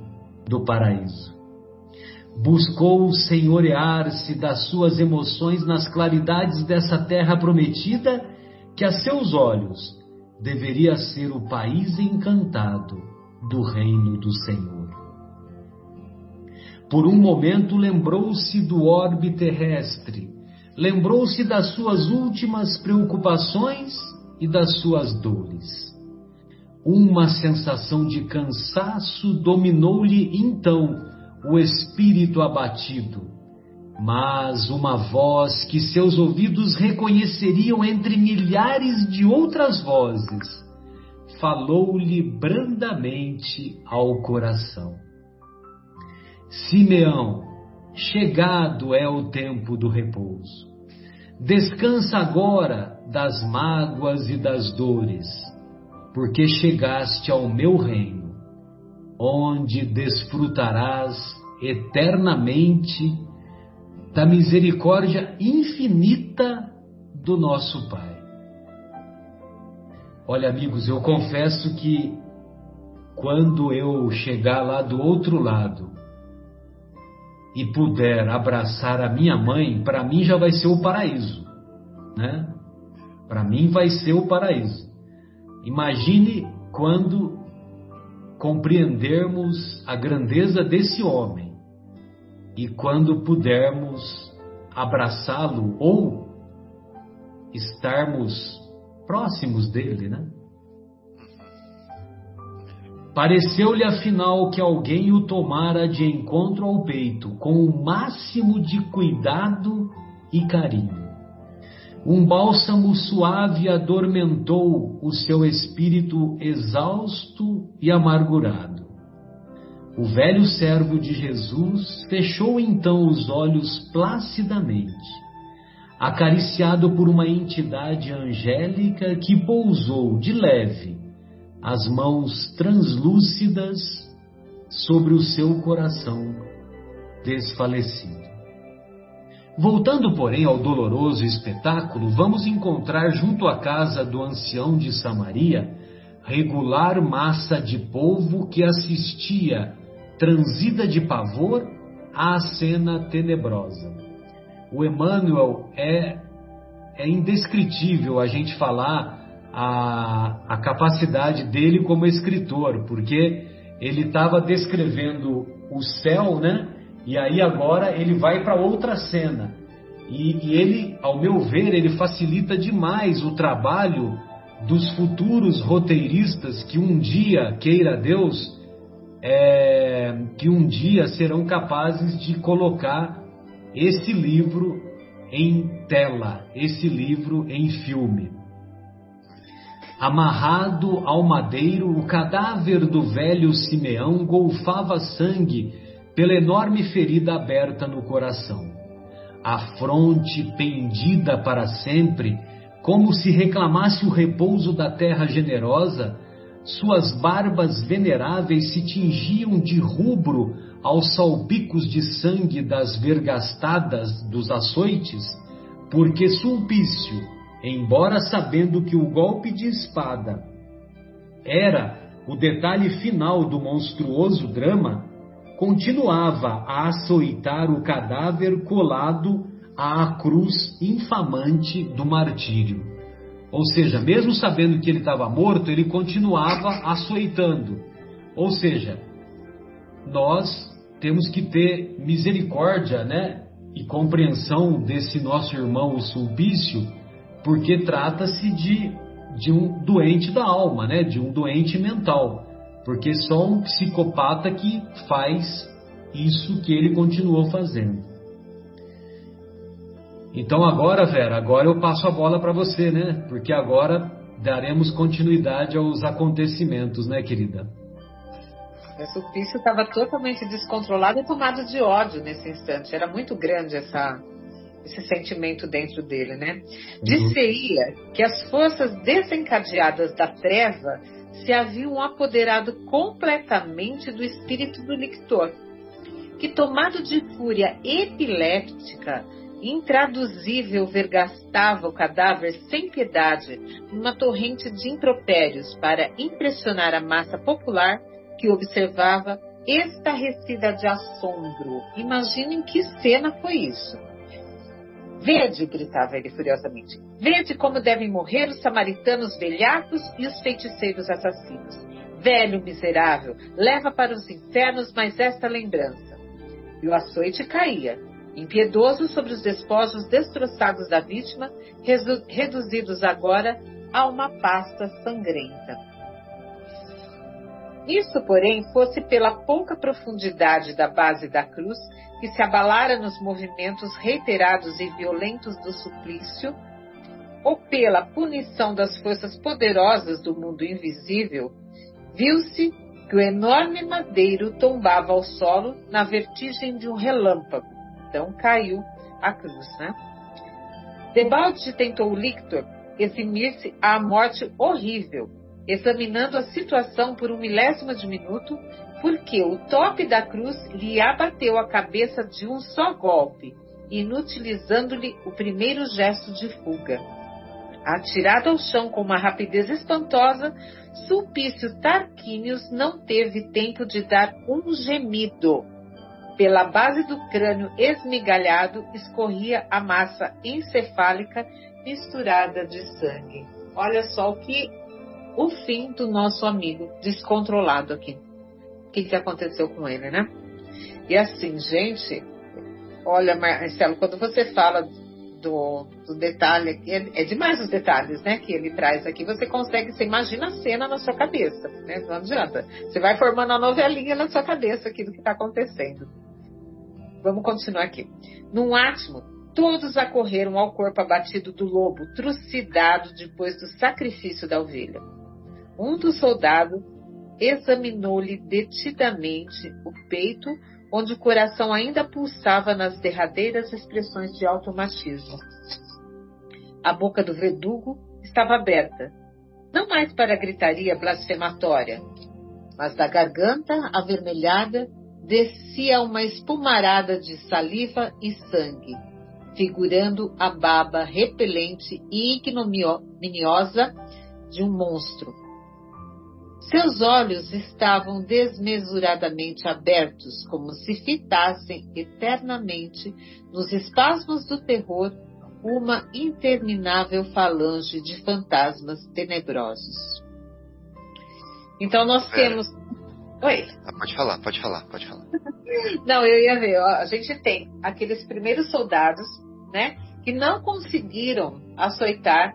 do 0.47 0.63
paraíso. 0.63 1.35
Buscou 2.41 3.11
senhorear-se 3.11 4.33
das 4.35 4.69
suas 4.69 4.97
emoções 4.97 5.65
nas 5.65 5.89
claridades 5.89 6.63
dessa 6.63 6.99
terra 6.99 7.35
prometida, 7.35 8.23
que 8.77 8.85
a 8.85 8.93
seus 8.93 9.33
olhos 9.33 9.96
deveria 10.41 10.95
ser 10.97 11.31
o 11.31 11.47
país 11.47 11.97
encantado 11.99 13.01
do 13.49 13.61
reino 13.61 14.19
do 14.19 14.31
Senhor. 14.31 14.87
Por 16.89 17.05
um 17.05 17.17
momento 17.17 17.75
lembrou-se 17.75 18.61
do 18.61 18.85
orbe 18.85 19.35
terrestre, 19.35 20.29
lembrou-se 20.77 21.43
das 21.43 21.73
suas 21.75 22.09
últimas 22.09 22.77
preocupações 22.77 23.93
e 24.39 24.47
das 24.47 24.79
suas 24.79 25.13
dores. 25.21 25.65
Uma 26.85 27.27
sensação 27.27 28.07
de 28.07 28.23
cansaço 28.25 29.33
dominou-lhe 29.33 30.37
então 30.37 30.95
o 31.43 31.59
espírito 31.59 32.41
abatido, 32.41 33.36
mas 33.99 34.69
uma 34.69 34.97
voz 34.97 35.63
que 35.65 35.79
seus 35.79 36.17
ouvidos 36.17 36.75
reconheceriam 36.75 37.83
entre 37.83 38.15
milhares 38.15 39.09
de 39.09 39.25
outras 39.25 39.83
vozes 39.83 40.67
falou-lhe 41.39 42.21
brandamente 42.21 43.79
ao 43.85 44.21
coração. 44.21 44.95
Simeão, 46.49 47.43
chegado 47.93 48.93
é 48.93 49.07
o 49.07 49.29
tempo 49.29 49.75
do 49.75 49.89
repouso. 49.89 50.67
Descansa 51.39 52.17
agora 52.17 52.97
das 53.11 53.43
mágoas 53.51 54.27
e 54.29 54.37
das 54.37 54.75
dores, 54.75 55.27
porque 56.13 56.47
chegaste 56.47 57.31
ao 57.31 57.47
meu 57.47 57.77
reino, 57.77 58.35
onde 59.19 59.85
desfrutarás 59.85 61.15
eternamente 61.61 63.26
da 64.17 64.25
misericórdia 64.25 65.35
infinita 65.39 66.71
do 67.23 67.37
nosso 67.37 67.87
Pai. 67.87 68.17
Olha, 70.27 70.49
amigos, 70.49 70.89
eu 70.89 70.99
confesso 71.01 71.75
que 71.75 72.17
quando 73.15 73.71
eu 73.71 74.09
chegar 74.09 74.63
lá 74.63 74.81
do 74.81 74.99
outro 74.99 75.39
lado 75.39 75.91
e 77.55 77.71
puder 77.71 78.27
abraçar 78.27 79.01
a 79.01 79.13
minha 79.13 79.37
mãe, 79.37 79.83
para 79.83 80.03
mim 80.03 80.23
já 80.23 80.35
vai 80.35 80.51
ser 80.51 80.67
o 80.67 80.81
paraíso, 80.81 81.45
né? 82.17 82.51
Para 83.27 83.43
mim 83.43 83.69
vai 83.69 83.87
ser 83.87 84.13
o 84.13 84.25
paraíso. 84.25 84.89
Imagine 85.63 86.47
quando 86.71 87.37
compreendermos 88.39 89.83
a 89.85 89.95
grandeza 89.95 90.63
desse 90.63 91.03
homem 91.03 91.46
e 92.57 92.67
quando 92.67 93.21
pudermos 93.21 94.01
abraçá-lo 94.75 95.77
ou 95.79 96.27
estarmos 97.53 98.59
próximos 99.05 99.71
dele, 99.71 100.09
né? 100.09 100.27
Pareceu-lhe 103.13 103.83
afinal 103.83 104.51
que 104.51 104.61
alguém 104.61 105.11
o 105.11 105.25
tomara 105.25 105.87
de 105.87 106.03
encontro 106.03 106.65
ao 106.65 106.83
peito 106.83 107.29
com 107.37 107.63
o 107.63 107.83
máximo 107.83 108.59
de 108.59 108.79
cuidado 108.91 109.89
e 110.31 110.45
carinho. 110.45 110.95
Um 112.05 112.25
bálsamo 112.25 112.93
suave 112.95 113.67
adormentou 113.69 114.99
o 115.01 115.11
seu 115.11 115.43
espírito 115.43 116.37
exausto 116.39 117.69
e 117.81 117.91
amargurado. 117.91 118.86
O 119.97 120.03
velho 120.03 120.45
servo 120.45 120.99
de 120.99 121.11
Jesus 121.11 122.05
fechou 122.07 122.59
então 122.59 123.07
os 123.07 123.29
olhos 123.29 123.89
placidamente, 123.91 124.93
acariciado 125.99 126.91
por 126.91 127.09
uma 127.09 127.27
entidade 127.27 128.13
angélica 128.13 129.15
que 129.15 129.35
pousou 129.43 130.19
de 130.19 130.33
leve 130.33 130.95
as 131.63 131.87
mãos 131.87 132.53
translúcidas 132.55 133.79
sobre 134.69 135.15
o 135.15 135.19
seu 135.19 135.61
coração 135.61 136.35
desfalecido. 137.25 138.27
Voltando, 139.57 140.13
porém, 140.13 140.45
ao 140.45 140.59
doloroso 140.59 141.25
espetáculo, 141.25 142.09
vamos 142.09 142.45
encontrar 142.45 143.09
junto 143.09 143.47
à 143.47 143.57
casa 143.57 144.05
do 144.05 144.21
ancião 144.21 144.77
de 144.77 144.93
Samaria 144.93 145.75
regular 146.27 147.01
massa 147.01 147.59
de 147.61 147.79
povo 147.79 148.47
que 148.49 148.61
assistia, 148.61 149.73
transida 150.17 150.87
de 150.87 151.01
pavor, 151.01 151.67
à 152.13 152.39
cena 152.39 153.07
tenebrosa. 153.09 153.93
O 154.71 154.83
Emmanuel 154.83 155.69
é, 155.77 156.17
é 156.97 157.07
indescritível 157.07 158.19
a 158.19 158.25
gente 158.25 158.55
falar 158.57 159.17
a, 159.53 160.39
a 160.47 160.57
capacidade 160.57 161.43
dele 161.45 161.83
como 161.83 162.05
escritor, 162.05 162.85
porque 162.85 163.45
ele 163.79 164.01
estava 164.01 164.41
descrevendo 164.41 165.45
o 165.71 165.81
céu, 165.81 166.39
né? 166.39 166.67
E 167.05 167.17
aí 167.17 167.41
agora 167.41 167.95
ele 167.95 168.15
vai 168.15 168.43
para 168.43 168.55
outra 168.55 168.95
cena. 168.95 169.53
E, 170.09 170.47
e, 170.47 170.53
ele, 170.53 170.97
ao 171.01 171.19
meu 171.19 171.39
ver, 171.39 171.73
ele 171.73 171.89
facilita 171.97 172.57
demais 172.57 173.23
o 173.23 173.35
trabalho 173.35 174.17
dos 174.67 174.89
futuros 174.95 175.61
roteiristas 175.61 176.63
que 176.63 176.79
um 176.79 176.97
dia, 176.97 177.55
queira 177.59 177.97
Deus, 177.97 178.56
é, 179.21 180.15
que 180.37 180.49
um 180.49 180.67
dia 180.67 181.07
serão 181.07 181.45
capazes 181.45 182.19
de 182.19 182.39
colocar 182.39 183.23
esse 183.73 184.13
livro 184.13 184.81
em 185.31 185.85
tela, 185.87 186.45
esse 186.55 186.87
livro 186.87 187.45
em 187.49 187.69
filme. 187.69 188.31
Amarrado 189.99 190.99
ao 191.07 191.23
madeiro, 191.23 191.89
o 191.89 192.05
cadáver 192.05 192.85
do 192.85 193.01
velho 193.01 193.51
Simeão 193.53 194.25
golfava 194.25 194.99
sangue 194.99 195.73
pela 196.15 196.33
enorme 196.33 196.83
ferida 196.83 197.33
aberta 197.33 197.87
no 197.87 198.03
coração. 198.03 198.61
A 199.43 199.77
fronte 199.77 200.53
pendida 200.55 201.37
para 201.39 201.67
sempre, 201.67 202.37
como 202.83 203.11
se 203.13 203.31
reclamasse 203.31 204.05
o 204.05 204.09
repouso 204.09 204.73
da 204.73 204.91
terra 204.91 205.25
generosa, 205.25 206.19
suas 206.67 207.13
barbas 207.21 207.81
veneráveis 207.83 208.73
se 208.73 208.85
tingiam 208.85 209.57
de 209.57 209.79
rubro 209.79 210.53
aos 210.83 211.15
salpicos 211.15 211.89
de 211.89 212.01
sangue 212.01 212.61
das 212.61 212.97
vergastadas 212.97 214.21
dos 214.29 214.51
açoites, 214.51 215.23
porque 215.89 216.27
Sulpício, 216.27 217.21
embora 217.63 218.19
sabendo 218.19 218.81
que 218.81 218.95
o 218.95 219.09
golpe 219.09 219.51
de 219.51 219.67
espada 219.67 220.43
era 221.45 221.97
o 222.27 222.35
detalhe 222.35 222.89
final 223.01 223.45
do 223.45 223.59
monstruoso 223.61 224.47
drama, 224.47 225.05
continuava 225.57 226.65
a 226.67 226.89
açoitar 226.89 227.71
o 227.71 227.81
cadáver 227.81 228.65
colado 228.65 229.45
à 229.77 230.17
cruz 230.21 230.77
infamante 230.81 231.83
do 231.95 232.05
martírio. 232.05 232.96
Ou 233.51 233.65
seja, 233.65 233.99
mesmo 233.99 234.33
sabendo 234.33 234.79
que 234.79 234.89
ele 234.89 234.99
estava 234.99 235.29
morto, 235.29 235.71
ele 235.71 235.85
continuava 235.85 236.69
açoitando. 236.83 237.79
Ou 238.35 238.51
seja, 238.51 238.99
nós 240.11 240.69
temos 240.99 241.29
que 241.29 241.41
ter 241.41 241.95
misericórdia, 241.99 243.03
né? 243.03 243.43
E 243.75 243.85
compreensão 243.85 244.81
desse 244.83 245.19
nosso 245.19 245.55
irmão 245.55 245.95
o 245.95 246.01
Sulpício, 246.01 246.87
porque 247.43 247.79
trata-se 247.79 248.51
de, 248.51 248.91
de 249.37 249.51
um 249.51 249.83
doente 249.83 250.31
da 250.31 250.43
alma, 250.43 250.87
né? 250.87 251.03
De 251.03 251.19
um 251.19 251.31
doente 251.31 251.77
mental. 251.77 252.45
Porque 252.83 253.13
só 253.13 253.47
um 253.47 253.61
psicopata 253.61 254.51
que 254.51 254.81
faz 255.07 255.67
isso 256.13 256.61
que 256.61 256.73
ele 256.73 256.93
continuou 256.95 257.49
fazendo. 257.49 258.06
Então 260.37 260.63
agora, 260.63 261.03
Vera, 261.03 261.35
agora 261.35 261.65
eu 261.67 261.79
passo 261.79 262.07
a 262.07 262.11
bola 262.11 262.39
para 262.39 262.53
você, 262.53 262.91
né? 262.91 263.25
Porque 263.27 263.51
agora 263.51 264.11
daremos 264.37 264.91
continuidade 264.91 265.75
aos 265.75 266.03
acontecimentos, 266.03 267.07
né, 267.07 267.23
querida? 267.23 267.67
O 268.99 269.05
Sulpício 269.13 269.57
estava 269.57 269.83
totalmente 269.85 270.45
descontrolado 270.47 271.19
e 271.19 271.25
tomado 271.25 271.65
de 271.65 271.81
ódio 271.81 272.21
nesse 272.21 272.49
instante. 272.49 272.93
Era 272.93 273.07
muito 273.07 273.35
grande 273.35 273.77
essa, 273.77 274.21
esse 274.85 275.01
sentimento 275.07 275.65
dentro 275.65 276.03
dele, 276.03 276.35
né? 276.35 276.61
Disse-ia 277.01 277.95
que 278.13 278.21
as 278.21 278.47
forças 278.51 278.93
desencadeadas 279.01 280.13
da 280.13 280.27
treva 280.27 281.01
se 281.43 281.51
haviam 281.51 281.99
apoderado 281.99 282.73
completamente 282.85 284.11
do 284.11 284.23
espírito 284.23 284.83
do 284.85 284.93
lictor, 284.93 285.51
que 286.37 286.49
tomado 286.49 287.01
de 287.01 287.21
fúria 287.35 287.75
epiléptica, 287.83 289.25
intraduzível 289.61 290.85
vergastava 290.85 291.87
o 291.87 291.93
cadáver 291.93 292.53
sem 292.69 292.89
piedade 292.89 293.57
numa 293.91 294.15
torrente 294.15 294.69
de 294.69 294.89
impropérios 294.89 295.75
para 295.75 296.11
impressionar 296.17 296.93
a 296.93 297.01
massa 297.01 297.37
popular 297.37 297.99
que 298.37 298.49
observava 298.49 299.39
estarrecida 299.67 300.73
de 300.73 300.87
assombro. 300.87 301.81
Imaginem 301.95 302.61
que 302.61 302.83
cena 303.01 303.31
foi 303.41 303.55
isso. 303.55 303.97
Vede, 305.19 305.65
gritava 305.65 306.15
ele 306.15 306.29
furiosamente, 306.29 306.99
vede 307.19 307.55
como 307.55 307.81
devem 307.81 308.09
morrer 308.09 308.49
os 308.49 308.61
samaritanos 308.61 309.37
velhacos 309.39 310.01
e 310.17 310.27
os 310.27 310.39
feiticeiros 310.41 311.09
assassinos. 311.09 311.75
Velho 312.19 312.63
miserável, 312.63 313.35
leva 313.55 313.91
para 313.91 314.13
os 314.13 314.29
infernos 314.29 314.93
mais 314.93 315.19
esta 315.19 315.47
lembrança. 315.47 316.17
E 316.81 316.87
o 316.87 316.93
açoite 316.93 317.43
caía, 317.45 317.97
impiedoso 318.37 319.07
sobre 319.07 319.33
os 319.33 319.41
despojos 319.41 320.07
destroçados 320.07 320.87
da 320.87 320.99
vítima, 320.99 321.51
reduzidos 322.29 323.03
agora 323.03 323.59
a 323.91 324.07
uma 324.07 324.29
pasta 324.29 324.87
sangrenta. 325.03 325.75
Isso, 327.87 328.21
porém, 328.27 328.63
fosse 328.71 329.01
pela 329.01 329.43
pouca 329.43 329.75
profundidade 329.75 330.75
da 330.75 330.87
base 330.87 331.27
da 331.27 331.43
cruz 331.43 331.77
que 332.19 332.27
se 332.27 332.41
abalara 332.41 332.99
nos 332.99 333.19
movimentos 333.21 333.95
reiterados 333.97 334.79
e 334.79 334.89
violentos 334.91 335.55
do 335.61 335.71
suplício, 335.71 336.53
ou 337.43 337.57
pela 337.57 338.05
punição 338.05 338.75
das 338.75 338.99
forças 339.01 339.37
poderosas 339.39 340.21
do 340.21 340.35
mundo 340.35 340.63
invisível, 340.63 341.51
viu-se 342.13 342.71
que 343.09 343.15
o 343.15 343.19
enorme 343.21 343.85
madeiro 343.85 344.57
tombava 344.59 345.13
ao 345.13 345.23
solo 345.23 345.75
na 345.89 346.03
vertigem 346.03 346.77
de 346.77 346.89
um 346.89 346.95
relâmpago. 346.95 347.76
Então 348.07 348.33
caiu 348.33 348.83
a 349.21 349.33
cruz, 349.33 349.67
né? 349.79 349.93
Debalde 351.13 351.73
tentou 351.73 352.13
Lictor 352.13 352.63
eximir-se 352.99 353.73
à 353.81 353.99
morte 353.99 354.51
horrível, 354.57 355.29
examinando 355.67 356.37
a 356.37 356.43
situação 356.43 357.15
por 357.15 357.31
um 357.31 357.37
milésimo 357.37 357.93
de 357.93 358.07
minuto 358.07 358.57
porque 359.01 359.43
o 359.43 359.57
tope 359.67 360.07
da 360.07 360.23
cruz 360.23 360.55
lhe 360.71 360.99
abateu 360.99 361.57
a 361.57 361.67
cabeça 361.67 362.23
de 362.23 362.47
um 362.47 362.59
só 362.59 362.93
golpe, 362.93 363.53
inutilizando-lhe 363.91 365.15
o 365.25 365.31
primeiro 365.31 365.85
gesto 365.85 366.33
de 366.33 366.49
fuga. 366.63 366.99
Atirado 367.85 368.49
ao 368.49 368.57
chão 368.57 368.89
com 368.89 369.01
uma 369.01 369.17
rapidez 369.17 369.69
espantosa, 369.69 370.53
Sulpício 371.07 371.79
Tarquínios 371.79 372.69
não 372.71 372.99
teve 373.05 373.49
tempo 373.51 373.85
de 373.85 374.01
dar 374.01 374.33
um 374.49 374.73
gemido. 374.73 375.63
Pela 376.37 376.65
base 376.65 377.07
do 377.07 377.17
crânio 377.29 377.71
esmigalhado 377.77 378.85
escorria 378.93 379.65
a 379.71 379.79
massa 379.79 380.35
encefálica 380.43 381.45
misturada 381.83 382.65
de 382.65 382.79
sangue. 382.99 383.45
Olha 383.75 384.03
só 384.03 384.31
o 384.31 384.35
que 384.37 384.69
o 385.35 385.49
fim 385.65 385.91
do 385.91 386.07
nosso 386.07 386.45
amigo 386.45 386.91
descontrolado 387.01 387.93
aqui 387.93 388.17
o 388.87 388.91
que, 388.91 389.03
que 389.03 389.15
aconteceu 389.15 389.69
com 389.69 389.87
ele, 389.87 390.09
né? 390.09 390.27
E 391.09 391.15
assim, 391.17 391.59
gente, 391.59 392.23
olha, 393.05 393.35
Marcelo, 393.35 393.95
quando 393.97 394.17
você 394.17 394.45
fala 394.53 394.87
do, 395.41 395.87
do 396.05 396.17
detalhe, 396.17 396.81
é, 396.87 397.21
é, 397.21 397.23
demais 397.25 397.59
os 397.59 397.69
detalhes, 397.69 398.21
né, 398.23 398.39
que 398.39 398.53
ele 398.53 398.71
traz 398.71 399.05
aqui. 399.05 399.23
Você 399.23 399.45
consegue, 399.45 399.91
você 399.91 400.03
imagina 400.03 400.47
a 400.47 400.51
cena 400.51 400.87
na 400.87 400.97
sua 400.97 401.13
cabeça, 401.13 401.67
né? 401.85 401.99
Não 402.07 402.15
adianta. 402.15 402.63
Você 402.63 402.99
vai 402.99 403.17
formando 403.17 403.53
a 403.53 403.59
novelinha 403.59 404.15
na 404.15 404.29
sua 404.29 404.43
cabeça 404.43 404.89
aqui 404.89 405.03
do 405.03 405.11
que 405.11 405.19
está 405.19 405.31
acontecendo. 405.31 406.07
Vamos 407.23 407.43
continuar 407.43 407.83
aqui. 407.83 408.07
Num 408.53 408.75
átimo, 408.75 409.21
todos 409.53 409.97
acorreram 409.97 410.57
ao 410.57 410.73
corpo 410.73 411.01
abatido 411.01 411.51
do 411.51 411.65
lobo, 411.65 412.05
trucidado 412.13 413.13
depois 413.15 413.59
do 413.59 413.67
sacrifício 413.79 414.47
da 414.47 414.59
ovelha. 414.59 415.01
Um 415.79 415.97
dos 415.97 416.19
soldados 416.19 416.81
examinou-lhe 417.39 418.37
detidamente 418.37 419.69
o 419.85 420.09
peito, 420.09 420.49
onde 420.91 421.13
o 421.13 421.19
coração 421.19 421.73
ainda 421.73 422.03
pulsava 422.03 422.73
nas 422.73 422.99
derradeiras 422.99 423.71
expressões 423.73 424.31
de 424.37 424.45
automatismo. 424.45 425.37
A 426.83 426.93
boca 426.93 427.23
do 427.23 427.33
verdugo 427.33 427.97
estava 428.23 428.55
aberta, 428.55 429.11
não 429.73 429.87
mais 429.87 430.13
para 430.13 430.35
gritaria 430.35 430.97
blasfematória, 430.97 431.99
mas 432.77 432.95
da 432.95 433.07
garganta 433.07 433.73
avermelhada 433.93 434.87
descia 435.27 436.01
uma 436.01 436.23
espumarada 436.23 437.19
de 437.19 437.37
saliva 437.47 438.13
e 438.21 438.33
sangue, 438.49 438.95
figurando 439.55 440.33
a 440.39 440.49
baba 440.49 441.03
repelente 441.03 442.01
e 442.09 442.37
ignominiosa 442.37 443.93
de 444.49 444.63
um 444.63 444.71
monstro 444.71 445.47
seus 446.69 447.01
olhos 447.01 447.53
estavam 447.53 448.21
desmesuradamente 448.21 449.65
abertos, 449.67 450.45
como 450.49 450.73
se 450.73 450.95
fitassem 450.95 451.89
eternamente 451.95 453.13
nos 453.53 453.71
espasmos 453.71 454.45
do 454.47 454.59
terror 454.59 455.13
uma 455.63 456.09
interminável 456.13 457.23
falange 457.25 458.01
de 458.01 458.21
fantasmas 458.21 458.99
tenebrosos. 459.13 460.21
Então 461.79 462.05
nós 462.05 462.29
temos. 462.31 462.67
Oi. 463.43 463.67
Ah, 463.85 463.93
pode 463.97 464.15
falar, 464.15 464.39
pode 464.39 464.61
falar, 464.61 464.85
pode 464.87 465.07
falar. 465.07 465.25
não, 466.07 466.25
eu 466.25 466.39
ia 466.39 466.59
ver. 466.59 466.79
Ó, 466.79 466.85
a 466.85 467.05
gente 467.05 467.39
tem 467.41 467.69
aqueles 467.83 468.25
primeiros 468.25 468.71
soldados, 468.71 469.27
né, 469.71 469.95
que 470.23 470.31
não 470.31 470.61
conseguiram 470.61 471.61
açoitar 471.77 472.53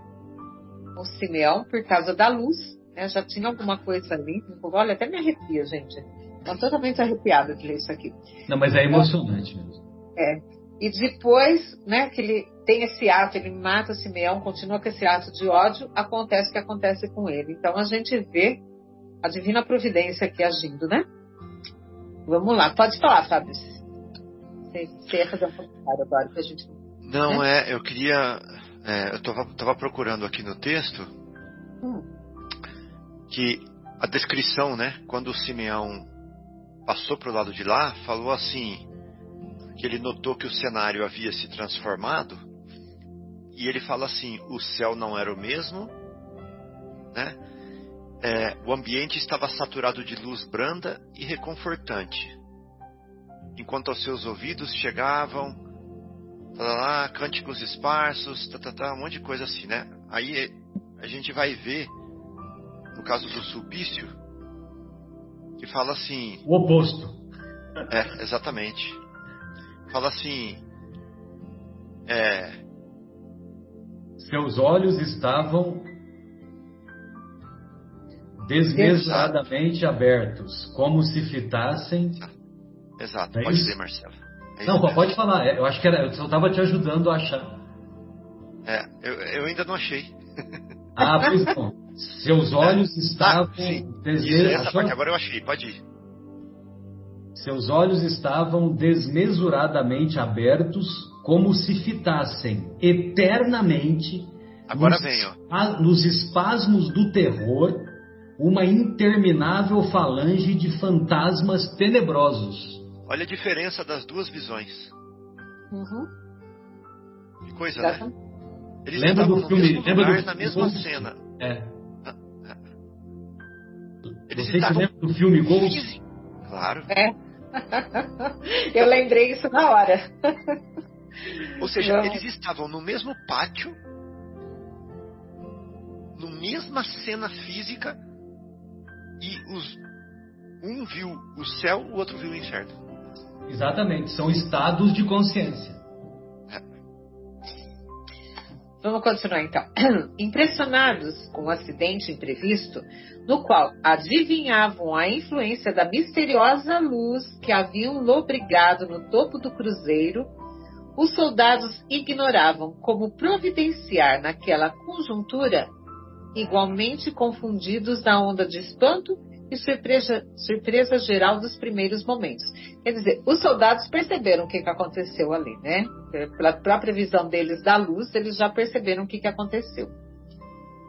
o 0.99 1.05
Simeão 1.05 1.65
por 1.65 1.85
causa 1.85 2.15
da 2.15 2.29
luz, 2.29 2.57
né? 2.95 3.09
Já 3.09 3.23
tinha 3.23 3.49
alguma 3.49 3.79
coisa 3.79 4.15
ali. 4.15 4.43
Olha, 4.63 4.95
até 4.95 5.09
me 5.09 5.19
arrepia, 5.19 5.65
gente. 5.65 5.95
Estou 6.39 6.59
totalmente 6.59 7.01
arrepiada 7.01 7.55
de 7.55 7.67
ler 7.67 7.77
isso 7.77 7.91
aqui. 7.91 8.13
Não, 8.49 8.59
mas 8.59 8.75
é 8.75 8.85
emocionante 8.85 9.57
mesmo. 9.57 9.83
É. 10.19 10.39
E 10.81 10.91
depois, 10.91 11.61
né, 11.87 12.11
que 12.11 12.21
ele 12.21 12.45
tem 12.67 12.83
esse 12.83 13.09
ato, 13.09 13.39
ele 13.39 13.51
mata 13.51 13.95
Simeão, 13.95 14.41
continua 14.41 14.81
com 14.81 14.89
esse 14.89 15.07
ato 15.07 15.31
de 15.33 15.49
ódio, 15.49 15.89
acontece 15.95 16.51
o 16.51 16.53
que 16.53 16.59
acontece 16.59 17.09
com 17.15 17.29
ele. 17.31 17.53
Então 17.53 17.77
a 17.77 17.85
gente 17.85 18.19
vê 18.33 18.59
a 19.23 19.29
divina 19.29 19.65
providência 19.65 20.27
aqui 20.27 20.43
agindo, 20.43 20.87
né? 20.87 21.05
Vamos 22.27 22.57
lá, 22.57 22.75
pode 22.75 22.99
falar, 22.99 23.29
Fábio. 23.29 23.55
Você, 23.55 24.87
você 24.87 25.17
ia 25.17 25.31
fazer 25.31 25.47
um 25.47 25.53
comentário 25.53 26.03
agora 26.03 26.29
pra 26.29 26.43
gente. 26.43 26.69
Não, 27.01 27.41
né? 27.41 27.71
é, 27.71 27.75
eu 27.75 27.83
queria. 27.83 28.41
É, 28.85 29.11
eu 29.13 29.17
estava 29.17 29.75
procurando 29.75 30.25
aqui 30.25 30.43
no 30.43 30.55
texto. 30.57 31.03
Hum 31.83 32.13
que 33.33 33.65
a 33.99 34.07
descrição, 34.07 34.77
né, 34.77 35.01
quando 35.09 35.29
o 35.29 35.35
Simeão 35.35 36.07
passou 36.87 37.17
para 37.17 37.31
o 37.31 37.33
lado 37.33 37.53
de 37.53 37.65
lá, 37.65 37.95
falou 38.05 38.31
assim, 38.31 38.87
que 39.77 39.87
ele 39.87 39.99
notou 39.99 40.37
que 40.37 40.47
o 40.47 40.51
cenário 40.51 41.05
havia 41.05 41.33
se 41.33 41.49
transformado, 41.49 42.39
e 43.57 43.67
ele 43.67 43.81
fala 43.81 44.07
assim, 44.07 44.39
o 44.49 44.61
céu 44.61 44.95
não 44.95 45.19
era 45.19 45.33
o 45.33 45.39
mesmo, 45.39 45.89
né? 47.15 47.35
É, 48.23 48.57
o 48.65 48.73
ambiente 48.73 49.19
estava 49.19 49.49
saturado 49.49 50.05
de 50.05 50.15
luz 50.17 50.45
branda 50.47 51.01
e 51.17 51.25
reconfortante, 51.25 52.39
enquanto 53.59 53.89
aos 53.89 54.03
seus 54.03 54.25
ouvidos 54.25 54.73
chegavam 54.77 55.55
lá, 56.57 57.09
cânticos 57.09 57.61
esparsos, 57.61 58.49
tá, 58.49 58.59
tá, 58.59 58.73
tá, 58.73 58.95
um 58.95 59.01
monte 59.01 59.15
de 59.15 59.21
coisa 59.21 59.45
assim, 59.45 59.67
né? 59.67 59.89
Aí 60.09 60.51
a 61.01 61.07
gente 61.07 61.33
vai 61.33 61.55
ver 61.55 61.89
no 62.97 63.03
caso 63.03 63.27
do 63.27 63.43
Sulpício, 63.45 64.09
que 65.59 65.67
fala 65.67 65.93
assim. 65.93 66.41
O 66.47 66.57
oposto. 66.57 67.23
É, 67.91 68.23
exatamente. 68.23 68.83
Fala 69.91 70.09
assim. 70.09 70.57
É. 72.07 72.63
Seus 74.29 74.59
olhos 74.59 75.01
estavam 75.01 75.83
desmesuradamente 78.47 79.85
abertos, 79.87 80.67
como 80.77 81.03
se 81.03 81.23
fitassem. 81.23 82.13
Exato, 83.01 83.39
é 83.39 83.43
pode 83.43 83.57
isso? 83.57 83.65
dizer, 83.65 83.77
Marcelo. 83.77 84.15
É 84.59 84.65
Não, 84.65 84.81
pode 84.81 85.15
falar. 85.15 85.47
Eu 85.47 85.65
acho 85.65 85.81
que 85.81 85.89
era, 85.89 86.05
eu 86.05 86.13
só 86.13 86.25
estava 86.25 86.51
te 86.51 86.61
ajudando 86.61 87.11
a 87.11 87.17
achar. 87.17 87.59
É, 88.65 88.85
eu, 89.03 89.15
eu 89.15 89.45
ainda 89.47 89.65
não 89.65 89.75
achei. 89.75 90.05
Ah, 90.97 91.19
pois 91.27 91.45
não. 91.45 91.73
Seus 92.23 92.53
olhos 92.55 92.97
estavam. 92.97 93.53
Ah, 93.57 94.93
agora 94.93 95.11
eu 95.11 95.15
achei, 95.15 95.41
pode 95.41 95.67
ir. 95.67 95.83
Seus 97.35 97.69
olhos 97.71 98.03
estavam 98.03 98.75
desmesuradamente 98.77 100.19
abertos, 100.19 100.87
como 101.25 101.55
se 101.55 101.83
fitassem 101.83 102.71
eternamente 102.81 104.31
Agora 104.69 104.95
nos, 104.95 105.03
vem, 105.03 105.25
ó. 105.27 105.81
nos 105.81 106.05
espasmos 106.05 106.93
do 106.93 107.13
terror 107.13 107.82
uma 108.43 108.65
interminável 108.65 109.83
falange 109.85 110.55
de 110.55 110.79
fantasmas 110.79 111.75
tenebrosos. 111.77 112.81
Olha 113.09 113.23
a 113.23 113.27
diferença 113.27 113.85
das 113.85 114.05
duas 114.07 114.29
visões. 114.29 114.91
Uhum. 115.71 116.07
Que 117.47 117.53
coisa, 117.55 117.81
né? 117.81 117.89
Exatamente. 117.91 118.33
Eles 118.87 119.01
Lembra 119.01 119.27
do 119.27 119.47
filme- 119.47 119.63
mesmo 119.63 119.83
lembra 119.87 120.07
lugar, 120.07 120.21
do- 120.23 120.27
na 120.27 120.35
mesma 120.35 120.65
do- 120.69 120.79
cena. 120.79 121.15
É. 121.41 121.63
Eles 124.29 124.47
Você 124.47 124.57
estavam 124.57 124.79
lembra 124.83 125.01
do 125.01 125.15
filme 125.15 125.41
Ghost? 125.43 126.03
Claro. 126.49 126.83
Eu 128.75 128.87
lembrei 128.87 129.33
isso 129.33 129.49
na 129.51 129.71
hora. 129.71 130.01
Ou 131.61 131.69
seja, 131.69 131.99
Não. 131.99 132.05
eles 132.07 132.23
estavam 132.25 132.67
no 132.67 132.81
mesmo 132.81 133.15
pátio, 133.29 133.75
no 136.19 136.31
mesma 136.41 136.83
cena 136.83 137.29
física, 137.29 137.97
e 139.23 139.55
os, 139.55 139.79
um 140.65 140.85
viu 140.85 141.17
o 141.39 141.45
céu, 141.45 141.79
o 141.79 141.95
outro 141.95 142.19
viu 142.19 142.33
o 142.33 142.37
inferno. 142.37 142.73
Exatamente, 143.49 144.11
são 144.11 144.29
estados 144.29 144.93
de 144.93 145.05
consciência. 145.05 145.81
Vamos 148.83 149.03
continuar 149.03 149.43
então. 149.43 149.63
Impressionados 150.19 151.15
com 151.29 151.45
o 151.45 151.51
acidente 151.51 152.11
imprevisto, 152.11 152.83
no 153.29 153.45
qual 153.45 153.71
adivinhavam 153.85 154.97
a 154.97 155.09
influência 155.09 155.73
da 155.73 155.89
misteriosa 155.89 156.81
luz 156.81 157.23
que 157.41 157.53
haviam 157.53 158.03
lobrigado 158.03 158.89
no 158.89 159.09
topo 159.09 159.39
do 159.39 159.53
cruzeiro, 159.53 160.27
os 160.97 161.15
soldados 161.15 161.81
ignoravam 161.89 162.73
como 162.81 163.17
providenciar 163.17 164.21
naquela 164.21 164.71
conjuntura, 164.71 165.69
igualmente 166.35 167.11
confundidos 167.11 168.03
na 168.05 168.21
onda 168.21 168.47
de 168.47 168.59
espanto 168.59 169.17
e 169.51 169.57
surpresa, 169.57 170.25
surpresa 170.37 170.99
geral 170.99 171.39
dos 171.41 171.57
primeiros 171.59 172.05
momentos. 172.05 172.45
Quer 172.83 172.93
dizer, 172.93 173.23
os 173.27 173.41
soldados 173.41 173.87
perceberam 173.89 174.45
o 174.45 174.49
que, 174.49 174.63
que 174.63 174.71
aconteceu 174.71 175.33
ali, 175.33 175.57
né? 175.59 175.85
Pela 176.37 176.55
própria 176.55 176.93
visão 176.93 177.29
deles 177.29 177.63
da 177.63 177.77
luz, 177.77 178.15
eles 178.15 178.37
já 178.37 178.49
perceberam 178.49 179.05
o 179.05 179.07
que, 179.07 179.21
que 179.21 179.29
aconteceu. 179.29 179.89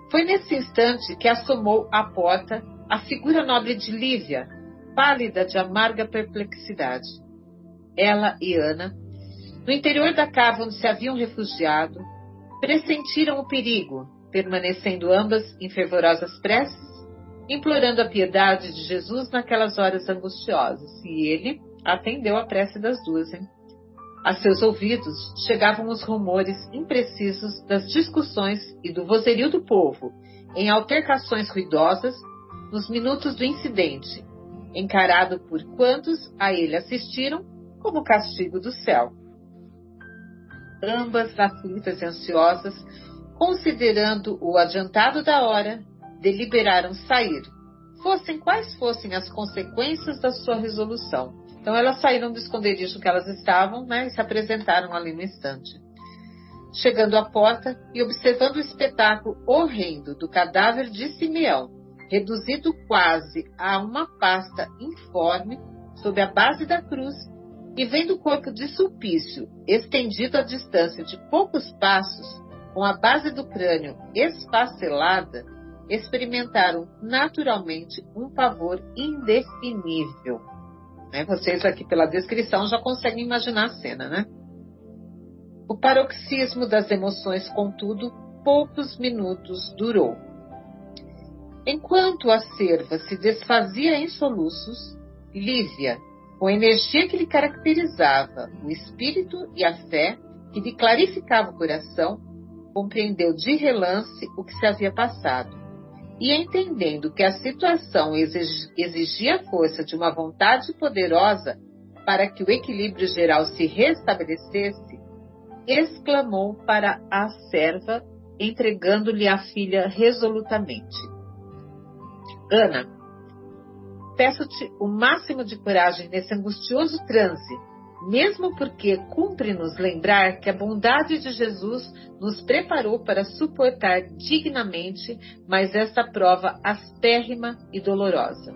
Foi 0.10 0.24
nesse 0.24 0.56
instante 0.56 1.16
que 1.18 1.28
assomou 1.28 1.90
à 1.92 2.04
porta 2.04 2.64
a 2.90 3.00
figura 3.00 3.46
nobre 3.46 3.76
de 3.76 3.92
Lívia, 3.92 4.48
pálida 4.96 5.44
de 5.46 5.58
amarga 5.58 6.08
perplexidade. 6.08 7.08
Ela 7.98 8.38
e 8.40 8.56
Ana, 8.56 8.94
no 9.66 9.74
interior 9.74 10.14
da 10.14 10.30
cava 10.30 10.64
onde 10.64 10.76
se 10.76 10.88
haviam 10.88 11.16
refugiado, 11.16 12.00
pressentiram 12.62 13.40
o 13.40 13.48
perigo, 13.48 14.08
permanecendo 14.34 15.14
ambas 15.14 15.44
em 15.62 15.70
fervorosas 15.70 16.38
preces, 16.42 16.76
implorando 17.48 18.02
a 18.02 18.10
piedade 18.10 18.74
de 18.74 18.84
Jesus 18.86 19.30
naquelas 19.30 19.78
horas 19.78 20.10
angustiosas. 20.10 20.90
E 21.06 21.28
ele 21.28 21.62
atendeu 21.86 22.36
a 22.36 22.46
prece 22.46 22.80
das 22.80 22.98
duas. 23.06 23.32
Hein? 23.32 23.48
A 24.26 24.34
seus 24.34 24.64
ouvidos 24.64 25.14
chegavam 25.46 25.88
os 25.88 26.02
rumores 26.02 26.58
imprecisos 26.74 27.64
das 27.68 27.88
discussões 27.90 28.60
e 28.84 28.92
do 28.92 29.06
vozerio 29.06 29.52
do 29.52 29.64
povo, 29.64 30.12
em 30.56 30.70
altercações 30.70 31.50
ruidosas, 31.52 32.16
nos 32.72 32.90
minutos 32.90 33.36
do 33.36 33.44
incidente, 33.44 34.26
encarado 34.74 35.40
por 35.42 35.64
quantos 35.76 36.18
a 36.40 36.52
ele 36.52 36.76
assistiram 36.76 37.46
como 37.80 38.04
castigo 38.04 38.60
do 38.60 38.72
céu. 38.72 39.12
Ambas 40.82 41.38
aflitas 41.40 42.02
e 42.02 42.06
ansiosas, 42.06 42.74
considerando 43.44 44.38
o 44.42 44.58
adiantado 44.58 45.22
da 45.22 45.46
hora, 45.46 45.82
deliberaram 46.22 46.94
sair, 46.94 47.42
fossem 48.02 48.40
quais 48.40 48.74
fossem 48.76 49.14
as 49.14 49.30
consequências 49.30 50.18
da 50.22 50.32
sua 50.32 50.56
resolução. 50.56 51.34
Então 51.60 51.76
elas 51.76 52.00
saíram 52.00 52.32
do 52.32 52.40
esconderijo 52.40 53.02
que 53.02 53.08
elas 53.08 53.28
estavam 53.28 53.86
né, 53.86 54.08
e 54.08 54.12
se 54.12 54.22
apresentaram 54.22 54.94
ali 54.94 55.12
no 55.12 55.22
instante. 55.22 55.72
Chegando 56.74 57.18
à 57.18 57.26
porta 57.26 57.78
e 57.94 58.02
observando 58.02 58.56
o 58.56 58.62
espetáculo 58.62 59.36
horrendo 59.46 60.16
do 60.16 60.30
cadáver 60.30 60.90
de 60.90 61.10
Simeão, 61.18 61.70
reduzido 62.10 62.74
quase 62.88 63.44
a 63.58 63.78
uma 63.78 64.08
pasta 64.20 64.70
informe 64.80 65.60
sob 65.98 66.22
a 66.22 66.32
base 66.32 66.66
da 66.66 66.82
cruz, 66.82 67.14
e 67.76 67.86
vendo 67.86 68.14
o 68.14 68.20
corpo 68.20 68.54
de 68.54 68.68
Sulpício 68.70 69.50
estendido 69.68 70.38
a 70.38 70.44
distância 70.44 71.04
de 71.04 71.18
poucos 71.30 71.72
passos, 71.80 72.43
com 72.74 72.84
a 72.84 72.94
base 72.94 73.32
do 73.32 73.48
crânio 73.48 73.96
esfacelada, 74.16 75.46
experimentaram 75.90 76.88
naturalmente 77.02 78.02
um 78.16 78.34
pavor 78.34 78.82
indefinível. 78.96 80.42
Né? 81.12 81.26
Vocês 81.26 81.64
aqui 81.64 81.86
pela 81.86 82.06
descrição 82.06 82.66
já 82.68 82.80
conseguem 82.80 83.26
imaginar 83.26 83.66
a 83.66 83.76
cena, 83.76 84.10
né? 84.10 84.26
O 85.70 85.78
paroxismo 85.78 86.68
das 86.68 86.90
emoções, 86.90 87.48
contudo, 87.50 88.12
poucos 88.44 88.98
minutos 88.98 89.74
durou. 89.78 90.16
Enquanto 91.66 92.30
a 92.30 92.40
cerva 92.58 92.98
se 93.00 93.18
desfazia 93.18 93.98
em 93.98 94.08
soluços, 94.10 94.98
Lívia, 95.34 95.98
com 96.38 96.48
a 96.48 96.54
energia 96.54 97.08
que 97.08 97.18
lhe 97.18 97.26
caracterizava, 97.26 98.50
o 98.64 98.70
espírito 98.70 99.50
e 99.56 99.64
a 99.64 99.74
fé 99.88 100.18
que 100.52 100.60
lhe 100.60 100.76
clarificava 100.76 101.52
o 101.52 101.58
coração, 101.58 102.20
compreendeu 102.74 103.34
de 103.34 103.56
relance 103.56 104.26
o 104.38 104.44
que 104.44 104.54
se 104.54 104.66
havia 104.66 104.92
passado. 104.92 105.56
E 106.20 106.34
entendendo 106.34 107.12
que 107.14 107.24
a 107.24 107.32
situação 107.32 108.16
exigia 108.16 109.36
a 109.36 109.44
força 109.50 109.84
de 109.84 109.96
uma 109.96 110.14
vontade 110.14 110.74
poderosa 110.74 111.58
para 112.06 112.30
que 112.30 112.44
o 112.44 112.52
equilíbrio 112.52 113.08
geral 113.08 113.46
se 113.46 113.66
restabelecesse, 113.66 115.00
exclamou 115.68 116.56
para 116.66 117.02
a 117.12 117.30
serva, 117.50 118.04
entregando-lhe 118.40 119.28
a 119.28 119.38
filha 119.38 119.88
resolutamente: 119.88 120.98
Ana, 122.52 122.86
peço-te 124.16 124.72
o 124.80 124.88
máximo 124.88 125.44
de 125.44 125.58
coragem 125.58 126.10
nesse 126.10 126.34
angustioso 126.34 126.98
transe, 127.08 127.56
mesmo 128.10 128.56
porque 128.56 128.98
cumpre-nos 129.10 129.78
lembrar 129.78 130.40
que 130.40 130.50
a 130.50 130.54
bondade 130.54 131.20
de 131.20 131.32
Jesus 131.32 131.92
nos 132.20 132.42
preparou 132.42 133.00
para 133.00 133.24
suportar 133.24 134.02
dignamente 134.18 135.18
mais 135.48 135.74
esta 135.74 136.04
prova 136.04 136.60
aspérrima 136.64 137.58
e 137.72 137.80
dolorosa. 137.80 138.54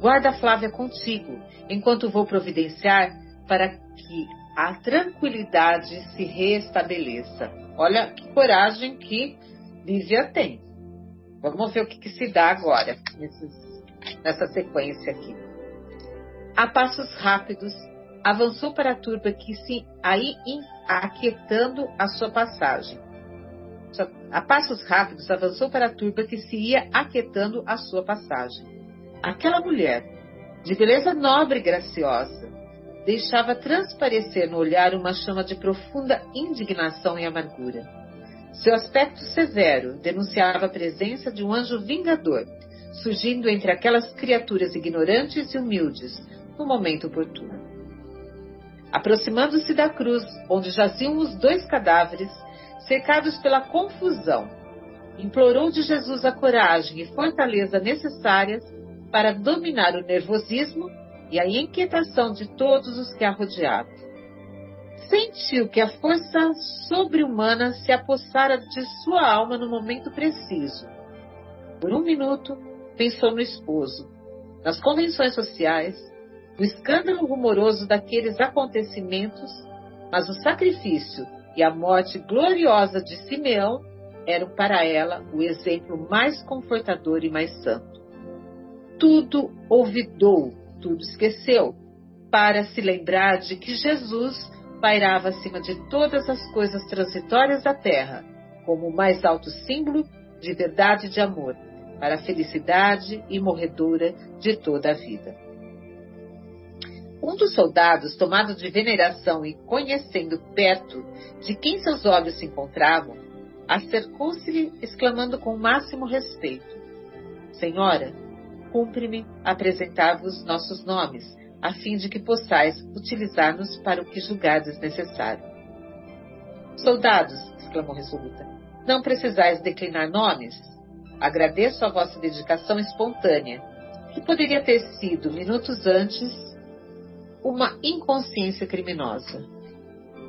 Guarda 0.00 0.32
Flávia 0.34 0.70
contigo, 0.70 1.38
enquanto 1.68 2.10
vou 2.10 2.26
providenciar 2.26 3.10
para 3.46 3.68
que 3.68 4.26
a 4.56 4.74
tranquilidade 4.74 6.00
se 6.14 6.24
restabeleça. 6.24 7.50
Olha 7.76 8.12
que 8.12 8.28
coragem 8.32 8.96
que 8.96 9.36
Lívia 9.84 10.30
tem. 10.32 10.60
Vamos 11.42 11.72
ver 11.74 11.82
o 11.82 11.86
que, 11.86 11.98
que 11.98 12.08
se 12.08 12.28
dá 12.28 12.50
agora, 12.50 12.96
nesses, 13.18 13.52
nessa 14.22 14.46
sequência 14.46 15.12
aqui. 15.12 15.34
A 16.56 16.68
passos 16.68 17.12
rápidos, 17.16 17.72
avançou 18.24 18.72
para 18.72 18.92
a 18.92 18.96
turba 18.96 19.30
que 19.32 19.54
se 19.54 19.84
aí 20.02 20.34
aquietando 20.88 21.86
a 21.98 22.08
sua 22.08 22.30
passagem. 22.30 22.98
A 24.32 24.40
passos 24.40 24.82
rápidos 24.88 25.30
avançou 25.30 25.70
para 25.70 25.86
a 25.86 25.94
turba 25.94 26.24
que 26.24 26.38
se 26.38 26.56
ia 26.56 26.88
aquietando 26.92 27.62
a 27.66 27.76
sua 27.76 28.02
passagem. 28.02 28.66
Aquela 29.22 29.60
mulher, 29.60 30.02
de 30.64 30.74
beleza 30.74 31.14
nobre 31.14 31.60
e 31.60 31.62
graciosa, 31.62 32.48
deixava 33.06 33.54
transparecer 33.54 34.50
no 34.50 34.56
olhar 34.56 34.94
uma 34.94 35.12
chama 35.12 35.44
de 35.44 35.54
profunda 35.54 36.22
indignação 36.34 37.18
e 37.18 37.24
amargura. 37.24 37.84
Seu 38.54 38.74
aspecto 38.74 39.20
severo 39.20 40.00
denunciava 40.00 40.66
a 40.66 40.68
presença 40.68 41.30
de 41.30 41.44
um 41.44 41.52
anjo 41.52 41.80
vingador, 41.80 42.44
surgindo 43.02 43.48
entre 43.48 43.70
aquelas 43.70 44.12
criaturas 44.14 44.74
ignorantes 44.74 45.54
e 45.54 45.58
humildes 45.58 46.12
no 46.58 46.66
momento 46.66 47.06
oportuno. 47.06 47.53
Aproximando-se 48.94 49.74
da 49.74 49.88
cruz, 49.88 50.22
onde 50.48 50.70
jaziam 50.70 51.16
os 51.16 51.34
dois 51.34 51.66
cadáveres, 51.66 52.30
cercados 52.86 53.36
pela 53.38 53.60
confusão, 53.60 54.48
implorou 55.18 55.68
de 55.68 55.82
Jesus 55.82 56.24
a 56.24 56.30
coragem 56.30 57.00
e 57.00 57.06
fortaleza 57.06 57.80
necessárias 57.80 58.62
para 59.10 59.32
dominar 59.32 59.96
o 59.96 60.06
nervosismo 60.06 60.88
e 61.28 61.40
a 61.40 61.44
inquietação 61.44 62.32
de 62.32 62.46
todos 62.56 62.96
os 62.96 63.12
que 63.14 63.24
a 63.24 63.32
rodeavam. 63.32 63.92
sentiu 65.08 65.68
que 65.68 65.80
a 65.80 65.88
força 65.88 66.52
sobre-humana 66.88 67.72
se 67.72 67.90
apossara 67.90 68.58
de 68.58 68.80
sua 69.02 69.28
alma 69.28 69.58
no 69.58 69.68
momento 69.68 70.08
preciso. 70.12 70.86
Por 71.80 71.92
um 71.92 72.00
minuto, 72.00 72.56
pensou 72.96 73.32
no 73.32 73.40
esposo, 73.40 74.08
nas 74.64 74.80
convenções 74.80 75.34
sociais, 75.34 75.96
no 76.58 76.64
escândalo 76.64 77.26
rumoroso 77.26 77.86
daqueles 77.86 78.40
acontecimentos, 78.40 79.50
mas 80.10 80.28
o 80.28 80.34
sacrifício 80.42 81.26
e 81.56 81.62
a 81.62 81.74
morte 81.74 82.18
gloriosa 82.18 83.02
de 83.02 83.16
Simeão 83.28 83.80
eram 84.26 84.54
para 84.54 84.84
ela 84.84 85.22
o 85.32 85.42
exemplo 85.42 86.08
mais 86.08 86.42
confortador 86.44 87.24
e 87.24 87.30
mais 87.30 87.50
santo. 87.62 88.00
Tudo 88.98 89.50
olvidou, 89.68 90.52
tudo 90.80 91.00
esqueceu, 91.00 91.74
para 92.30 92.64
se 92.64 92.80
lembrar 92.80 93.38
de 93.38 93.56
que 93.56 93.74
Jesus 93.74 94.50
pairava 94.80 95.28
acima 95.28 95.60
de 95.60 95.88
todas 95.88 96.28
as 96.28 96.52
coisas 96.52 96.84
transitórias 96.86 97.62
da 97.62 97.74
terra, 97.74 98.24
como 98.64 98.88
o 98.88 98.94
mais 98.94 99.24
alto 99.24 99.50
símbolo 99.50 100.04
de 100.40 100.52
verdade 100.54 101.06
e 101.06 101.10
de 101.10 101.20
amor, 101.20 101.56
para 101.98 102.16
a 102.16 102.22
felicidade 102.22 103.22
imorredora 103.28 104.14
de 104.40 104.56
toda 104.56 104.90
a 104.90 104.94
vida. 104.94 105.43
Um 107.26 107.36
dos 107.36 107.54
soldados, 107.54 108.16
tomado 108.16 108.54
de 108.54 108.68
veneração 108.68 109.46
e 109.46 109.54
conhecendo 109.64 110.38
perto 110.54 111.02
de 111.40 111.54
quem 111.54 111.78
seus 111.78 112.04
olhos 112.04 112.38
se 112.38 112.44
encontravam, 112.44 113.16
acercou-se-lhe, 113.66 114.70
exclamando 114.82 115.38
com 115.38 115.54
o 115.54 115.58
máximo 115.58 116.04
respeito: 116.04 116.76
Senhora, 117.52 118.12
cumpre-me 118.70 119.24
apresentar-vos 119.42 120.44
nossos 120.44 120.84
nomes, 120.84 121.24
a 121.62 121.72
fim 121.72 121.96
de 121.96 122.10
que 122.10 122.18
possais 122.18 122.78
utilizar-nos 122.94 123.78
para 123.78 124.02
o 124.02 124.04
que 124.04 124.20
julgardes 124.20 124.78
necessário. 124.78 125.44
Soldados, 126.76 127.40
exclamou 127.56 127.94
resoluta, 127.94 128.46
não 128.86 129.00
precisais 129.00 129.62
declinar 129.62 130.10
nomes. 130.10 130.54
Agradeço 131.18 131.86
a 131.86 131.90
vossa 131.90 132.20
dedicação 132.20 132.78
espontânea, 132.78 133.62
que 134.12 134.20
poderia 134.20 134.62
ter 134.62 134.80
sido, 134.98 135.32
minutos 135.32 135.86
antes, 135.86 136.53
uma 137.44 137.78
inconsciência 137.82 138.66
criminosa. 138.66 139.44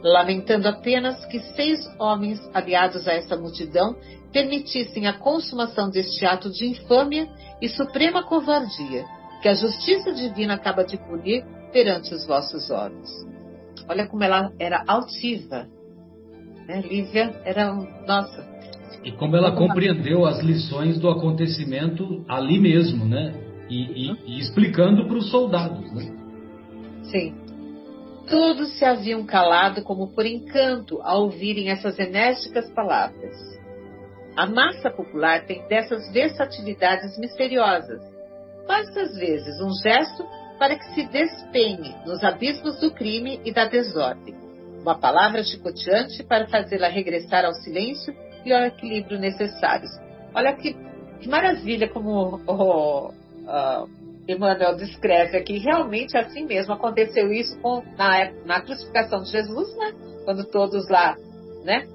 Lamentando 0.04 0.68
apenas 0.68 1.26
que 1.26 1.40
seis 1.56 1.80
homens 1.98 2.40
aliados 2.54 3.08
a 3.08 3.14
essa 3.14 3.38
multidão 3.38 3.96
permitissem 4.32 5.08
a 5.08 5.14
consumação 5.14 5.90
deste 5.90 6.26
ato 6.26 6.52
de 6.52 6.68
infâmia 6.68 7.28
e 7.62 7.70
suprema 7.70 8.22
covardia, 8.22 9.06
que 9.42 9.48
a 9.48 9.54
justiça 9.54 10.12
divina 10.12 10.56
acaba 10.56 10.84
de 10.84 10.98
punir 10.98 11.46
perante 11.72 12.14
os 12.14 12.28
vossos 12.28 12.70
olhos. 12.70 13.10
Olha 13.88 14.06
como 14.08 14.24
ela 14.24 14.52
era 14.60 14.84
altiva. 14.86 15.68
Né? 16.68 16.82
Lívia 16.82 17.42
era, 17.46 17.74
nossa. 17.74 18.46
E 19.04 19.12
como 19.12 19.36
ela 19.36 19.54
compreendeu 19.54 20.26
as 20.26 20.40
lições 20.40 21.00
do 21.00 21.10
acontecimento 21.10 22.26
ali 22.28 22.60
mesmo, 22.60 23.06
né? 23.06 23.34
E, 23.70 24.10
e, 24.10 24.18
e 24.28 24.40
explicando 24.40 25.08
para 25.08 25.18
os 25.18 25.30
soldados, 25.30 25.92
né? 25.94 26.25
Sim. 27.16 27.34
Todos 28.30 28.78
se 28.78 28.84
haviam 28.84 29.26
calado 29.26 29.84
como 29.84 30.10
por 30.10 30.26
encanto 30.26 31.00
ao 31.02 31.24
ouvirem 31.24 31.70
essas 31.70 31.98
enérgicas 31.98 32.70
palavras. 32.72 33.38
A 34.36 34.46
massa 34.46 34.90
popular 34.90 35.46
tem 35.46 35.66
dessas 35.68 36.12
versatilidades 36.12 37.18
misteriosas. 37.18 38.02
Basta 38.68 39.02
às 39.02 39.16
vezes 39.16 39.62
um 39.62 39.72
gesto 39.82 40.28
para 40.60 40.76
que 40.76 40.94
se 40.94 41.08
despenhe 41.08 41.96
nos 42.06 42.22
abismos 42.22 42.82
do 42.82 42.92
crime 42.92 43.40
e 43.46 43.54
da 43.54 43.66
desordem. 43.66 44.36
Uma 44.82 44.98
palavra 45.00 45.44
chicoteante 45.44 46.22
para 46.24 46.48
fazê-la 46.48 46.90
regressar 46.90 47.46
ao 47.46 47.54
silêncio 47.54 48.14
e 48.44 48.52
ao 48.52 48.64
equilíbrio 48.64 49.20
necessários. 49.20 49.92
Olha 50.34 50.54
que, 50.54 50.76
que 51.22 51.30
maravilha 51.30 51.88
como 51.88 52.42
oh, 52.46 53.14
oh, 53.48 53.88
Emmanuel 54.28 54.76
descreve 54.76 55.38
aqui, 55.38 55.60
realmente 55.60 56.18
assim 56.18 56.46
mesmo 56.46 56.74
aconteceu 56.74 57.32
isso 57.32 57.60
com, 57.62 57.84
na, 57.98 58.32
na 58.46 58.62
crucificação 58.62 59.22
de 59.22 59.32
Jesus, 59.32 59.76
né? 59.78 59.94
Quando 60.26 60.44
todos 60.46 60.90
lá, 60.90 61.16
né? 61.64 61.88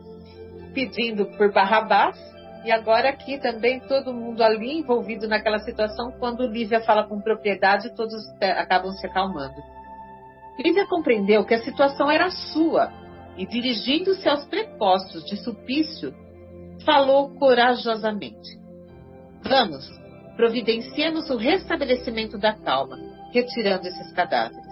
Pedindo 0.73 1.27
por 1.37 1.53
Barrabás, 1.53 2.17
e 2.65 2.71
agora 2.71 3.09
aqui 3.09 3.39
também 3.39 3.81
todo 3.81 4.13
mundo 4.13 4.43
ali 4.43 4.79
envolvido 4.79 5.27
naquela 5.27 5.59
situação, 5.61 6.13
quando 6.19 6.47
Lívia 6.47 6.81
fala 6.83 7.05
com 7.05 7.21
propriedade, 7.21 7.95
todos 7.97 8.15
acabam 8.41 8.93
se 8.93 9.07
acalmando. 9.07 9.57
Lívia 10.59 10.87
compreendeu 10.87 11.45
que 11.45 11.55
a 11.55 11.63
situação 11.63 12.11
era 12.11 12.31
sua 12.31 12.93
e, 13.37 13.47
dirigindo-se 13.47 14.29
aos 14.29 14.45
prepostos 14.45 15.25
de 15.25 15.37
Supício, 15.39 16.15
falou 16.85 17.31
corajosamente: 17.31 18.59
Vamos, 19.43 19.89
providenciemos 20.41 21.29
o 21.29 21.37
restabelecimento 21.37 22.39
da 22.39 22.55
calma, 22.55 22.99
retirando 23.31 23.87
esses 23.87 24.11
cadáveres. 24.15 24.65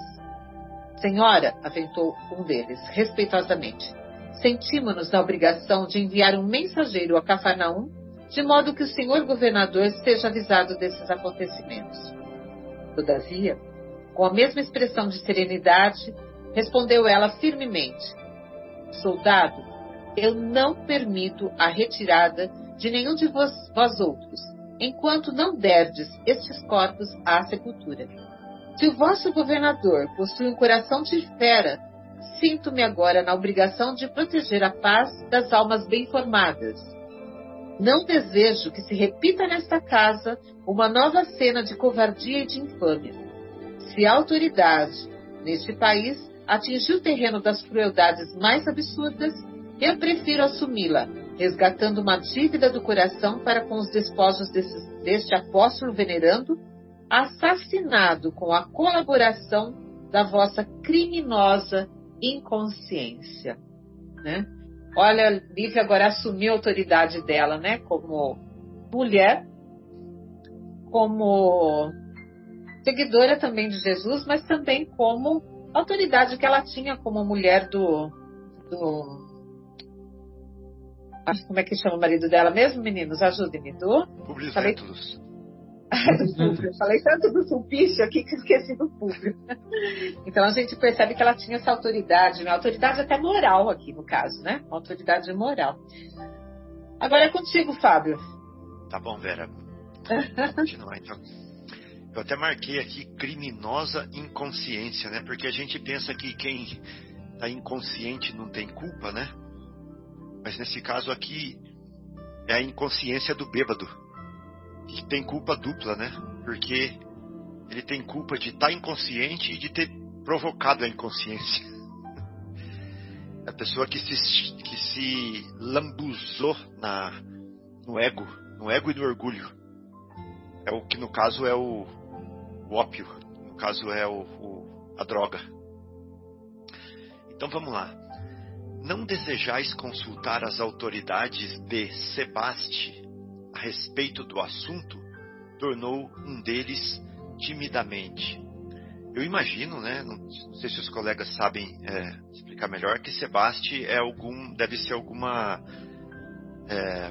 Senhora, 0.96 1.52
aventou 1.62 2.16
um 2.32 2.42
deles, 2.42 2.80
respeitosamente, 2.92 3.94
sentimos-nos 4.40 5.10
na 5.10 5.20
obrigação 5.20 5.86
de 5.86 6.00
enviar 6.00 6.34
um 6.36 6.42
mensageiro 6.42 7.18
a 7.18 7.22
Cafarnaum, 7.22 7.90
de 8.30 8.42
modo 8.42 8.72
que 8.72 8.82
o 8.82 8.86
senhor 8.86 9.26
governador 9.26 9.90
seja 10.02 10.28
avisado 10.28 10.74
desses 10.78 11.10
acontecimentos. 11.10 11.98
Todavia, 12.96 13.58
com 14.14 14.24
a 14.24 14.32
mesma 14.32 14.62
expressão 14.62 15.08
de 15.08 15.18
serenidade, 15.18 16.14
respondeu 16.54 17.06
ela 17.06 17.28
firmemente: 17.28 18.06
Soldado, 19.02 19.62
eu 20.16 20.34
não 20.34 20.86
permito 20.86 21.52
a 21.58 21.68
retirada 21.68 22.50
de 22.78 22.90
nenhum 22.90 23.14
de 23.14 23.26
vós, 23.26 23.52
vós 23.74 24.00
outros, 24.00 24.40
enquanto 24.80 25.32
não 25.32 25.56
derdes 25.56 26.08
estes 26.26 26.62
corpos 26.62 27.08
à 27.24 27.42
sepultura. 27.44 28.08
Se 28.78 28.86
o 28.86 28.94
vosso 28.94 29.32
governador 29.32 30.06
possui 30.16 30.46
um 30.46 30.54
coração 30.54 31.02
de 31.02 31.20
fera, 31.36 31.78
sinto-me 32.38 32.82
agora 32.82 33.22
na 33.22 33.34
obrigação 33.34 33.94
de 33.94 34.06
proteger 34.08 34.62
a 34.62 34.70
paz 34.70 35.10
das 35.28 35.52
almas 35.52 35.86
bem 35.88 36.06
formadas. 36.06 36.80
Não 37.80 38.04
desejo 38.04 38.70
que 38.70 38.82
se 38.82 38.94
repita 38.94 39.46
nesta 39.46 39.80
casa 39.80 40.38
uma 40.66 40.88
nova 40.88 41.24
cena 41.24 41.62
de 41.62 41.76
covardia 41.76 42.42
e 42.42 42.46
de 42.46 42.60
infâmia. 42.60 43.12
Se 43.94 44.06
a 44.06 44.12
autoridade 44.12 45.08
neste 45.44 45.72
país 45.72 46.18
atingiu 46.46 46.96
o 46.96 47.00
terreno 47.00 47.40
das 47.40 47.62
crueldades 47.62 48.34
mais 48.36 48.66
absurdas, 48.66 49.32
eu 49.80 49.96
prefiro 49.98 50.42
assumi-la 50.42 51.08
resgatando 51.38 52.00
uma 52.00 52.16
dívida 52.18 52.68
do 52.68 52.82
coração 52.82 53.38
para 53.38 53.64
com 53.64 53.76
os 53.76 53.90
despojos 53.90 54.50
desse, 54.50 55.02
deste 55.04 55.34
apóstolo 55.34 55.92
venerando, 55.92 56.58
assassinado 57.08 58.32
com 58.32 58.52
a 58.52 58.68
colaboração 58.68 59.72
da 60.10 60.24
vossa 60.24 60.64
criminosa 60.82 61.88
inconsciência. 62.20 63.56
Né? 64.16 64.44
Olha, 64.96 65.42
Lívia 65.56 65.82
agora 65.82 66.08
assumiu 66.08 66.52
a 66.52 66.56
autoridade 66.56 67.24
dela, 67.24 67.56
né, 67.56 67.78
como 67.78 68.36
mulher, 68.92 69.46
como 70.90 71.92
seguidora 72.82 73.38
também 73.38 73.68
de 73.68 73.78
Jesus, 73.78 74.26
mas 74.26 74.44
também 74.44 74.86
como 74.86 75.42
autoridade 75.72 76.36
que 76.36 76.44
ela 76.44 76.62
tinha 76.62 76.96
como 76.96 77.24
mulher 77.24 77.68
do, 77.68 78.10
do 78.70 79.27
como 81.46 81.58
é 81.58 81.62
que 81.62 81.76
chama 81.76 81.96
o 81.96 82.00
marido 82.00 82.28
dela 82.28 82.50
mesmo, 82.50 82.82
meninos? 82.82 83.20
Ajudem-me, 83.22 83.72
do? 83.72 84.06
Publius 84.26 84.54
Falei... 84.54 84.70
Lentulus. 84.70 85.20
Falei 86.78 87.02
tanto 87.02 87.32
do 87.32 87.48
sulpício 87.48 88.04
aqui 88.04 88.22
que 88.22 88.34
esqueci 88.34 88.76
do 88.76 88.90
público. 88.90 89.38
Então 90.26 90.44
a 90.44 90.50
gente 90.50 90.76
percebe 90.76 91.14
que 91.14 91.22
ela 91.22 91.34
tinha 91.34 91.56
essa 91.56 91.70
autoridade, 91.70 92.42
uma 92.42 92.52
autoridade 92.52 93.00
até 93.00 93.18
moral 93.18 93.70
aqui 93.70 93.92
no 93.92 94.04
caso, 94.04 94.42
né? 94.42 94.62
Uma 94.66 94.76
autoridade 94.76 95.32
moral. 95.32 95.78
Agora 97.00 97.24
é 97.24 97.28
contigo, 97.30 97.72
Fábio. 97.80 98.18
Tá 98.90 99.00
bom, 99.00 99.16
Vera. 99.18 99.48
Vamos 100.36 100.54
continuar 100.54 100.98
então. 100.98 101.16
Eu 102.14 102.22
até 102.22 102.36
marquei 102.36 102.78
aqui 102.80 103.06
criminosa 103.16 104.08
inconsciência, 104.12 105.08
né? 105.10 105.22
Porque 105.24 105.46
a 105.46 105.50
gente 105.50 105.78
pensa 105.78 106.14
que 106.14 106.34
quem 106.34 106.66
tá 107.38 107.48
inconsciente 107.48 108.36
não 108.36 108.48
tem 108.48 108.68
culpa, 108.68 109.12
né? 109.12 109.28
Mas 110.44 110.58
nesse 110.58 110.80
caso 110.80 111.10
aqui 111.10 111.58
é 112.46 112.54
a 112.54 112.62
inconsciência 112.62 113.34
do 113.34 113.50
bêbado, 113.50 113.86
que 114.88 115.04
tem 115.06 115.22
culpa 115.22 115.56
dupla, 115.56 115.96
né? 115.96 116.10
Porque 116.44 116.98
ele 117.70 117.82
tem 117.82 118.02
culpa 118.02 118.38
de 118.38 118.48
estar 118.48 118.68
tá 118.68 118.72
inconsciente 118.72 119.52
e 119.52 119.58
de 119.58 119.68
ter 119.68 119.90
provocado 120.24 120.84
a 120.84 120.88
inconsciência. 120.88 121.64
É 123.46 123.50
a 123.50 123.52
pessoa 123.52 123.86
que 123.86 123.98
se, 123.98 124.54
que 124.62 124.76
se 124.76 125.46
lambuzou 125.58 126.56
na, 126.78 127.12
no 127.86 127.98
ego, 127.98 128.26
no 128.58 128.70
ego 128.70 128.90
e 128.90 128.94
no 128.94 129.04
orgulho. 129.04 129.48
É 130.66 130.72
o 130.72 130.86
que 130.86 130.98
no 130.98 131.10
caso 131.10 131.46
é 131.46 131.54
o, 131.54 131.86
o 132.68 132.74
ópio, 132.74 133.06
no 133.46 133.56
caso 133.56 133.90
é 133.90 134.06
o, 134.06 134.20
o, 134.20 134.94
a 134.98 135.04
droga. 135.04 135.40
Então 137.30 137.48
vamos 137.48 137.72
lá. 137.72 138.07
Não 138.88 139.04
desejais 139.04 139.74
consultar 139.74 140.42
as 140.42 140.58
autoridades 140.58 141.60
de 141.66 141.92
Sebaste 142.14 143.02
a 143.54 143.58
respeito 143.58 144.24
do 144.24 144.40
assunto? 144.40 144.98
Tornou 145.58 146.10
um 146.26 146.40
deles 146.40 146.98
timidamente. 147.38 148.40
Eu 149.14 149.22
imagino, 149.22 149.78
né? 149.78 150.02
Não 150.02 150.30
sei 150.54 150.70
se 150.70 150.80
os 150.80 150.88
colegas 150.88 151.28
sabem 151.36 151.78
é, 151.84 152.18
explicar 152.32 152.66
melhor 152.66 152.98
que 153.00 153.12
Sebaste 153.12 153.84
é 153.84 153.98
algum, 153.98 154.54
deve 154.54 154.78
ser 154.78 154.94
alguma 154.94 155.62
é, 156.66 157.10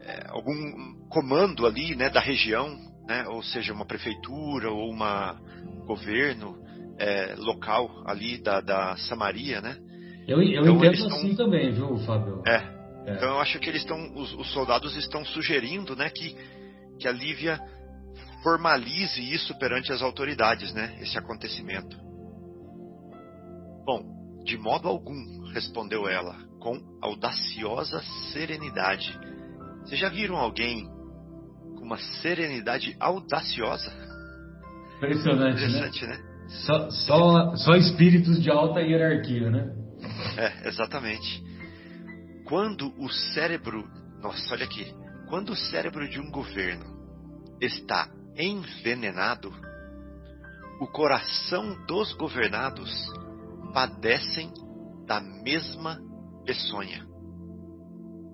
é, 0.00 0.26
algum 0.30 1.06
comando 1.10 1.64
ali, 1.64 1.94
né, 1.94 2.10
da 2.10 2.18
região, 2.18 2.76
né? 3.06 3.24
Ou 3.28 3.40
seja, 3.40 3.72
uma 3.72 3.86
prefeitura 3.86 4.68
ou 4.68 4.90
uma 4.90 5.40
um 5.62 5.86
governo 5.86 6.58
é, 6.98 7.36
local 7.36 8.02
ali 8.04 8.42
da, 8.42 8.60
da 8.60 8.96
Samaria, 8.96 9.60
né? 9.60 9.78
Eu, 10.26 10.42
eu 10.42 10.62
então, 10.62 10.76
entendo 10.76 11.06
assim 11.06 11.30
estão... 11.30 11.46
também, 11.46 11.72
viu, 11.72 11.96
Fábio? 11.98 12.42
É. 12.46 12.56
é. 13.06 13.14
Então 13.16 13.28
eu 13.30 13.40
acho 13.40 13.58
que 13.58 13.68
eles 13.68 13.82
estão, 13.82 14.14
os, 14.16 14.32
os, 14.34 14.52
soldados 14.52 14.96
estão 14.96 15.24
sugerindo, 15.24 15.94
né, 15.94 16.08
que, 16.08 16.34
que 16.98 17.06
a 17.06 17.12
Lívia 17.12 17.60
formalize 18.42 19.20
isso 19.20 19.56
perante 19.58 19.92
as 19.92 20.02
autoridades, 20.02 20.72
né, 20.72 20.96
esse 21.00 21.18
acontecimento. 21.18 21.96
Bom, 23.84 24.42
de 24.44 24.56
modo 24.56 24.88
algum, 24.88 25.44
respondeu 25.52 26.08
ela, 26.08 26.36
com 26.58 26.80
audaciosa 27.02 28.02
serenidade. 28.32 29.18
Vocês 29.82 30.00
já 30.00 30.08
viram 30.08 30.36
alguém 30.36 30.86
com 31.76 31.84
uma 31.84 31.98
serenidade 32.22 32.96
audaciosa? 32.98 33.92
Impressionante, 34.96 35.60
né? 35.60 35.68
Interessante, 35.68 36.06
né? 36.06 36.16
né? 36.16 36.34
Só, 36.48 36.90
só, 36.90 37.56
só 37.56 37.74
espíritos 37.74 38.42
de 38.42 38.50
alta 38.50 38.80
hierarquia, 38.80 39.50
né? 39.50 39.83
É, 40.36 40.68
exatamente. 40.68 41.42
Quando 42.44 42.92
o 43.00 43.08
cérebro. 43.08 43.88
Nossa, 44.20 44.54
olha 44.54 44.64
aqui. 44.64 44.94
Quando 45.28 45.50
o 45.50 45.56
cérebro 45.56 46.08
de 46.08 46.20
um 46.20 46.30
governo 46.30 46.84
está 47.60 48.08
envenenado, 48.36 49.52
o 50.80 50.86
coração 50.86 51.84
dos 51.86 52.12
governados 52.14 52.90
padecem 53.72 54.52
da 55.06 55.20
mesma 55.20 56.00
peçonha, 56.44 57.06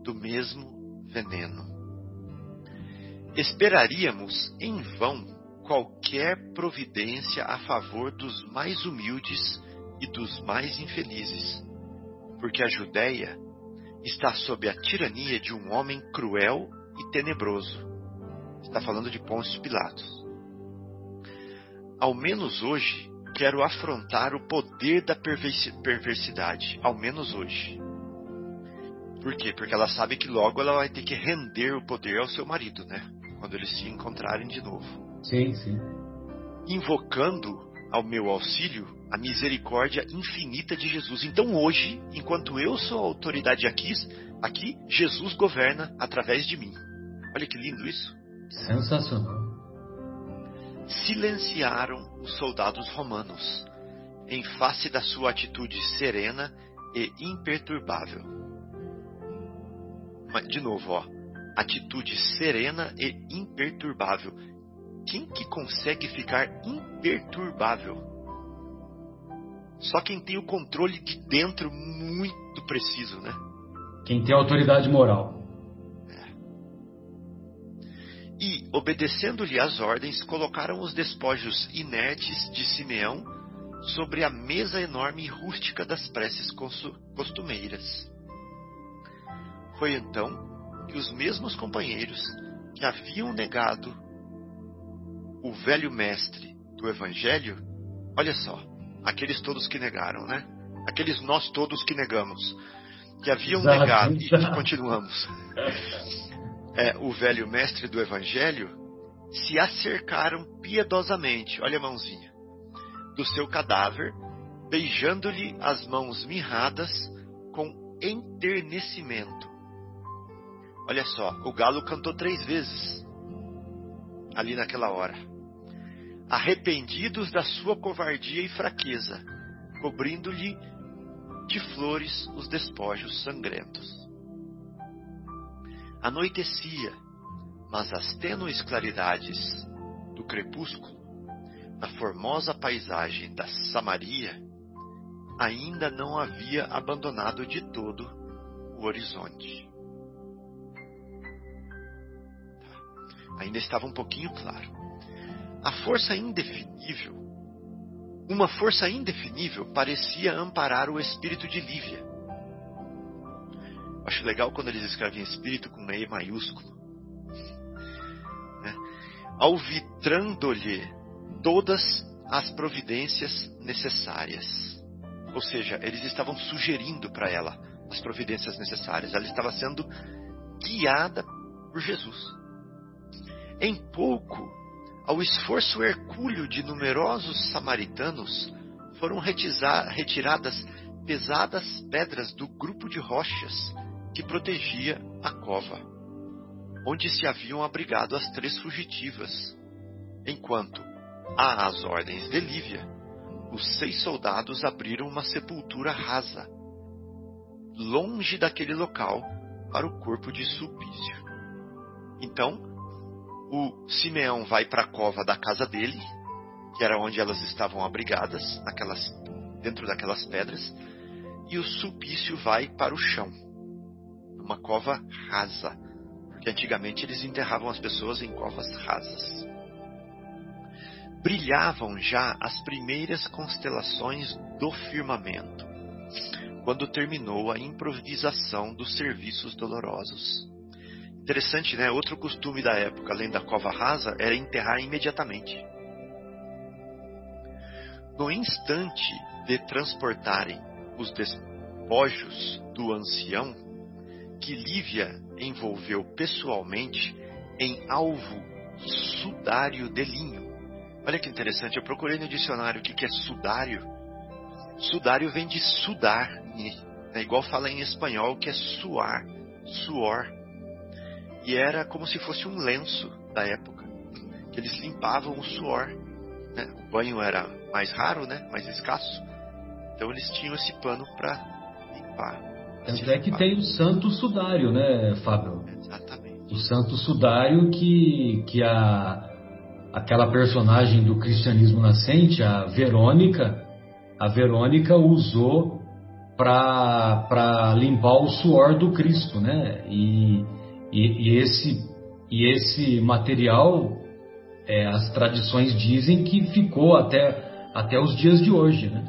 do 0.02 0.14
mesmo 0.14 1.04
veneno. 1.08 1.68
Esperaríamos 3.36 4.54
em 4.60 4.82
vão 4.96 5.24
qualquer 5.64 6.52
providência 6.52 7.44
a 7.44 7.58
favor 7.60 8.10
dos 8.10 8.44
mais 8.52 8.84
humildes 8.84 9.62
e 10.00 10.06
dos 10.08 10.40
mais 10.42 10.78
infelizes, 10.80 11.62
porque 12.40 12.62
a 12.62 12.68
Judéia 12.68 13.36
está 14.02 14.32
sob 14.32 14.68
a 14.68 14.74
tirania 14.80 15.38
de 15.38 15.52
um 15.52 15.72
homem 15.72 16.00
cruel 16.12 16.68
e 16.98 17.10
tenebroso. 17.10 17.86
Está 18.62 18.80
falando 18.80 19.10
de 19.10 19.18
Pôncio 19.18 19.60
Pilatos. 19.60 20.08
Ao 21.98 22.14
menos 22.14 22.62
hoje, 22.62 23.10
quero 23.34 23.62
afrontar 23.62 24.34
o 24.34 24.46
poder 24.48 25.04
da 25.04 25.14
perversidade. 25.14 26.80
Ao 26.82 26.96
menos 26.96 27.34
hoje. 27.34 27.78
Por 29.22 29.36
quê? 29.36 29.52
Porque 29.52 29.74
ela 29.74 29.88
sabe 29.88 30.16
que 30.16 30.28
logo 30.28 30.60
ela 30.62 30.76
vai 30.76 30.88
ter 30.88 31.02
que 31.02 31.14
render 31.14 31.74
o 31.74 31.84
poder 31.84 32.18
ao 32.18 32.28
seu 32.28 32.46
marido, 32.46 32.86
né? 32.86 33.06
Quando 33.38 33.54
eles 33.54 33.70
se 33.78 33.86
encontrarem 33.86 34.48
de 34.48 34.62
novo. 34.62 35.20
Sim, 35.22 35.52
sim. 35.54 35.78
Invocando 36.66 37.70
ao 37.92 38.02
meu 38.02 38.30
auxílio 38.30 38.99
a 39.10 39.18
misericórdia 39.18 40.06
infinita 40.10 40.76
de 40.76 40.88
Jesus. 40.88 41.24
Então 41.24 41.54
hoje, 41.54 42.00
enquanto 42.12 42.58
eu 42.58 42.76
sou 42.78 42.98
a 42.98 43.06
autoridade 43.06 43.66
aqui, 43.66 43.92
aqui 44.42 44.76
Jesus 44.88 45.34
governa 45.34 45.94
através 45.98 46.46
de 46.46 46.56
mim. 46.56 46.72
Olha 47.34 47.46
que 47.46 47.58
lindo 47.58 47.86
isso. 47.86 48.14
Sensacional. 48.66 49.50
Silenciaram 51.06 52.20
os 52.20 52.36
soldados 52.36 52.88
romanos 52.90 53.64
em 54.28 54.42
face 54.58 54.88
da 54.88 55.00
sua 55.00 55.30
atitude 55.30 55.80
serena 55.98 56.52
e 56.94 57.10
imperturbável. 57.20 58.22
De 60.48 60.60
novo, 60.60 60.92
ó, 60.92 61.04
atitude 61.56 62.16
serena 62.38 62.94
e 62.98 63.12
imperturbável. 63.30 64.32
Quem 65.06 65.26
que 65.26 65.44
consegue 65.46 66.08
ficar 66.08 66.48
imperturbável? 66.64 68.09
Só 69.80 70.00
quem 70.00 70.20
tem 70.20 70.36
o 70.36 70.44
controle 70.44 71.00
de 71.00 71.16
dentro 71.26 71.70
muito 71.70 72.66
preciso, 72.66 73.20
né? 73.20 73.32
Quem 74.04 74.22
tem 74.22 74.34
autoridade 74.34 74.88
moral. 74.88 75.42
É. 76.10 76.28
E, 78.38 78.68
obedecendo-lhe 78.72 79.58
as 79.58 79.80
ordens, 79.80 80.22
colocaram 80.24 80.80
os 80.80 80.92
despojos 80.92 81.68
inertes 81.72 82.50
de 82.52 82.64
Simeão 82.76 83.24
sobre 83.94 84.22
a 84.22 84.30
mesa 84.30 84.80
enorme 84.80 85.24
e 85.24 85.28
rústica 85.28 85.84
das 85.84 86.06
preces 86.08 86.50
costumeiras. 87.16 88.10
Foi 89.78 89.94
então 89.94 90.86
que 90.88 90.98
os 90.98 91.10
mesmos 91.12 91.54
companheiros 91.54 92.20
que 92.74 92.84
haviam 92.84 93.32
negado 93.32 93.94
o 95.42 95.52
velho 95.52 95.90
mestre 95.90 96.54
do 96.76 96.86
Evangelho, 96.86 97.56
olha 98.18 98.34
só, 98.34 98.62
aqueles 99.04 99.40
todos 99.40 99.66
que 99.68 99.78
negaram, 99.78 100.26
né? 100.26 100.44
Aqueles 100.88 101.20
nós 101.22 101.50
todos 101.50 101.84
que 101.84 101.94
negamos, 101.94 102.40
que 103.22 103.30
haviam 103.30 103.60
exato, 103.60 103.80
negado 103.80 104.16
exato. 104.16 104.42
e 104.42 104.50
continuamos. 104.54 105.28
É, 106.76 106.96
o 106.98 107.12
velho 107.12 107.48
mestre 107.48 107.88
do 107.88 108.00
Evangelho 108.00 108.70
se 109.32 109.58
acercaram 109.58 110.44
piedosamente, 110.60 111.60
olha 111.62 111.78
a 111.78 111.80
mãozinha, 111.80 112.32
do 113.16 113.24
seu 113.24 113.46
cadáver, 113.48 114.12
beijando-lhe 114.70 115.56
as 115.60 115.86
mãos 115.86 116.24
mirradas 116.24 116.90
com 117.52 117.98
enternecimento. 118.00 119.48
Olha 120.88 121.04
só, 121.04 121.30
o 121.44 121.52
galo 121.52 121.84
cantou 121.84 122.14
três 122.16 122.44
vezes 122.44 123.04
ali 124.34 124.56
naquela 124.56 124.90
hora 124.90 125.29
arrependidos 126.30 127.32
da 127.32 127.42
sua 127.42 127.76
covardia 127.76 128.42
e 128.42 128.48
fraqueza, 128.50 129.20
cobrindo-lhe 129.82 130.56
de 131.48 131.58
flores 131.74 132.28
os 132.36 132.46
despojos 132.46 133.24
sangrentos. 133.24 134.08
Anoitecia, 136.00 136.92
mas 137.68 137.92
as 137.92 138.14
tênues 138.18 138.62
claridades 138.62 139.36
do 140.14 140.22
crepúsculo, 140.24 141.00
na 141.80 141.88
formosa 141.98 142.54
paisagem 142.54 143.34
da 143.34 143.48
Samaria, 143.72 144.40
ainda 145.40 145.90
não 145.90 146.16
havia 146.16 146.64
abandonado 146.66 147.44
de 147.44 147.60
todo 147.72 148.08
o 148.78 148.84
horizonte. 148.84 149.68
Tá. 152.60 153.40
Ainda 153.40 153.58
estava 153.58 153.84
um 153.84 153.92
pouquinho 153.92 154.32
claro 154.34 154.79
a 155.62 155.72
força 155.84 156.16
indefinível, 156.16 157.14
uma 158.30 158.46
força 158.46 158.88
indefinível 158.88 159.72
parecia 159.72 160.32
amparar 160.32 160.88
o 160.88 161.00
espírito 161.00 161.48
de 161.48 161.60
Lívia. 161.60 162.04
Acho 164.06 164.24
legal 164.24 164.52
quando 164.52 164.68
eles 164.68 164.84
escrevem 164.84 165.22
espírito 165.22 165.68
com 165.68 165.90
E 165.90 166.06
maiúsculo. 166.06 166.70
Né? 168.62 168.74
Alvitrando-lhe 169.38 170.80
todas 171.42 172.06
as 172.30 172.50
providências 172.52 173.50
necessárias. 173.60 174.46
Ou 175.34 175.40
seja, 175.42 175.80
eles 175.82 176.04
estavam 176.04 176.36
sugerindo 176.36 177.10
para 177.10 177.28
ela 177.28 177.58
as 177.90 178.00
providências 178.00 178.56
necessárias. 178.58 179.12
Ela 179.12 179.26
estava 179.26 179.50
sendo 179.52 179.84
guiada 180.62 181.24
por 181.72 181.80
Jesus. 181.80 182.16
Em 183.60 183.74
pouco 183.90 184.59
ao 185.10 185.20
esforço 185.20 185.82
hercúleo 185.82 186.46
de 186.46 186.62
numerosos 186.62 187.50
samaritanos, 187.50 188.54
foram 189.00 189.18
retiradas 189.18 190.64
pesadas 191.04 191.64
pedras 191.90 192.32
do 192.34 192.46
grupo 192.46 192.88
de 192.88 193.00
rochas 193.00 193.74
que 194.14 194.22
protegia 194.22 195.02
a 195.20 195.32
cova, 195.32 195.80
onde 196.86 197.10
se 197.10 197.26
haviam 197.26 197.60
abrigado 197.60 198.14
as 198.14 198.30
três 198.30 198.56
fugitivas, 198.60 199.32
enquanto, 200.24 200.80
às 201.36 201.82
ordens 201.82 202.30
de 202.30 202.38
Lívia, 202.38 202.86
os 203.50 203.78
seis 203.80 204.00
soldados 204.04 204.62
abriram 204.62 205.08
uma 205.08 205.24
sepultura 205.24 205.90
rasa, 205.90 206.48
longe 207.74 208.38
daquele 208.38 208.74
local, 208.74 209.20
para 209.72 209.84
o 209.84 209.98
corpo 209.98 210.30
de 210.30 210.44
Sulpício. 210.44 211.16
Então, 212.22 212.69
o 213.50 213.88
Simeão 213.88 214.44
vai 214.44 214.64
para 214.64 214.82
a 214.82 214.86
cova 214.86 215.24
da 215.24 215.36
casa 215.36 215.66
dele, 215.66 216.00
que 216.76 216.84
era 216.84 216.98
onde 216.98 217.20
elas 217.20 217.42
estavam 217.42 217.84
abrigadas, 217.84 218.62
naquelas 218.64 219.00
dentro 219.60 219.86
daquelas 219.86 220.24
pedras, 220.26 220.74
e 221.48 221.58
o 221.58 221.64
sulpício 221.64 222.36
vai 222.38 222.68
para 222.68 222.94
o 222.94 222.98
chão, 222.98 223.30
numa 224.36 224.58
cova 224.58 225.02
rasa, 225.28 225.76
que 226.40 226.48
antigamente 226.48 227.04
eles 227.04 227.22
enterravam 227.24 227.68
as 227.68 227.78
pessoas 227.78 228.22
em 228.22 228.32
covas 228.32 228.66
rasas. 228.84 229.46
Brilhavam 231.22 231.98
já 231.98 232.36
as 232.40 232.58
primeiras 232.62 233.26
constelações 233.28 234.34
do 234.58 234.70
firmamento, 234.90 235.66
quando 236.64 236.90
terminou 236.90 237.50
a 237.50 237.58
improvisação 237.58 238.72
dos 238.72 238.96
serviços 238.96 239.54
dolorosos. 239.54 240.49
Interessante, 241.30 241.76
né? 241.76 241.88
Outro 241.92 242.16
costume 242.16 242.60
da 242.60 242.72
época, 242.72 243.12
além 243.12 243.30
da 243.30 243.40
cova 243.40 243.70
rasa, 243.70 244.16
era 244.18 244.34
enterrar 244.34 244.80
imediatamente. 244.80 245.56
No 248.18 248.32
instante 248.32 249.08
de 249.46 249.56
transportarem 249.68 250.60
os 250.98 251.12
despojos 251.12 252.60
do 252.74 252.92
ancião, 252.92 253.54
que 254.40 254.56
Lívia 254.56 255.22
envolveu 255.38 256.02
pessoalmente 256.16 257.14
em 257.60 257.80
alvo 257.88 258.42
sudário 259.22 259.88
de 259.88 260.02
linho. 260.02 260.50
Olha 261.06 261.20
que 261.20 261.28
interessante, 261.28 261.76
eu 261.76 261.84
procurei 261.84 262.18
no 262.18 262.26
dicionário 262.26 262.80
o 262.80 262.82
que 262.82 263.04
é 263.04 263.08
sudário. 263.08 263.86
Sudário 264.78 265.30
vem 265.30 265.46
de 265.46 265.60
sudar, 265.60 266.28
é 267.14 267.20
igual 267.20 267.44
fala 267.44 267.70
em 267.70 267.78
espanhol 267.78 268.36
que 268.36 268.48
é 268.48 268.52
suar, 268.52 269.24
suor. 269.64 270.39
E 271.44 271.56
era 271.56 271.84
como 271.84 272.06
se 272.06 272.18
fosse 272.18 272.46
um 272.46 272.58
lenço 272.58 273.10
da 273.34 273.42
época, 273.46 273.84
que 274.52 274.60
eles 274.60 274.78
limpavam 274.80 275.38
o 275.38 275.42
suor. 275.42 275.88
Né? 276.54 276.68
O 276.78 276.90
banho 276.90 277.20
era 277.20 277.46
mais 277.72 277.90
raro, 277.92 278.26
né? 278.26 278.48
mais 278.52 278.66
escasso. 278.68 279.22
Então 279.94 280.10
eles 280.10 280.28
tinham 280.30 280.54
esse 280.54 280.72
pano 280.80 281.04
para 281.16 281.34
limpar. 281.94 282.40
Tanto 282.86 283.10
é 283.10 283.18
que 283.18 283.30
tem 283.36 283.56
o 283.56 283.62
santo 283.62 284.10
sudário, 284.10 284.72
né, 284.72 285.14
Fábio? 285.16 285.64
Exatamente. 285.68 286.52
O 286.52 286.56
santo 286.56 286.96
sudário 286.96 287.70
que, 287.70 288.42
que 288.48 288.62
a, 288.62 289.30
aquela 289.92 290.30
personagem 290.30 291.04
do 291.04 291.18
cristianismo 291.18 291.80
nascente, 291.80 292.42
a 292.42 292.64
Verônica, 292.64 293.62
a 294.18 294.28
Verônica 294.28 294.96
usou 294.96 295.80
para 296.36 297.74
limpar 297.76 298.14
o 298.22 298.28
suor 298.28 298.78
do 298.78 298.92
Cristo, 298.92 299.38
né? 299.40 299.84
E, 299.88 300.42
e, 300.92 301.30
e 301.30 301.38
esse, 301.38 301.88
e 302.30 302.52
esse 302.52 303.00
material, 303.00 303.96
é, 304.66 304.86
as 304.86 305.12
tradições 305.12 305.78
dizem 305.78 306.24
que 306.24 306.46
ficou 306.52 306.96
até, 306.96 307.68
até 307.74 307.98
os 307.98 308.16
dias 308.16 308.42
de 308.42 308.50
hoje, 308.50 308.88
né? 308.88 309.04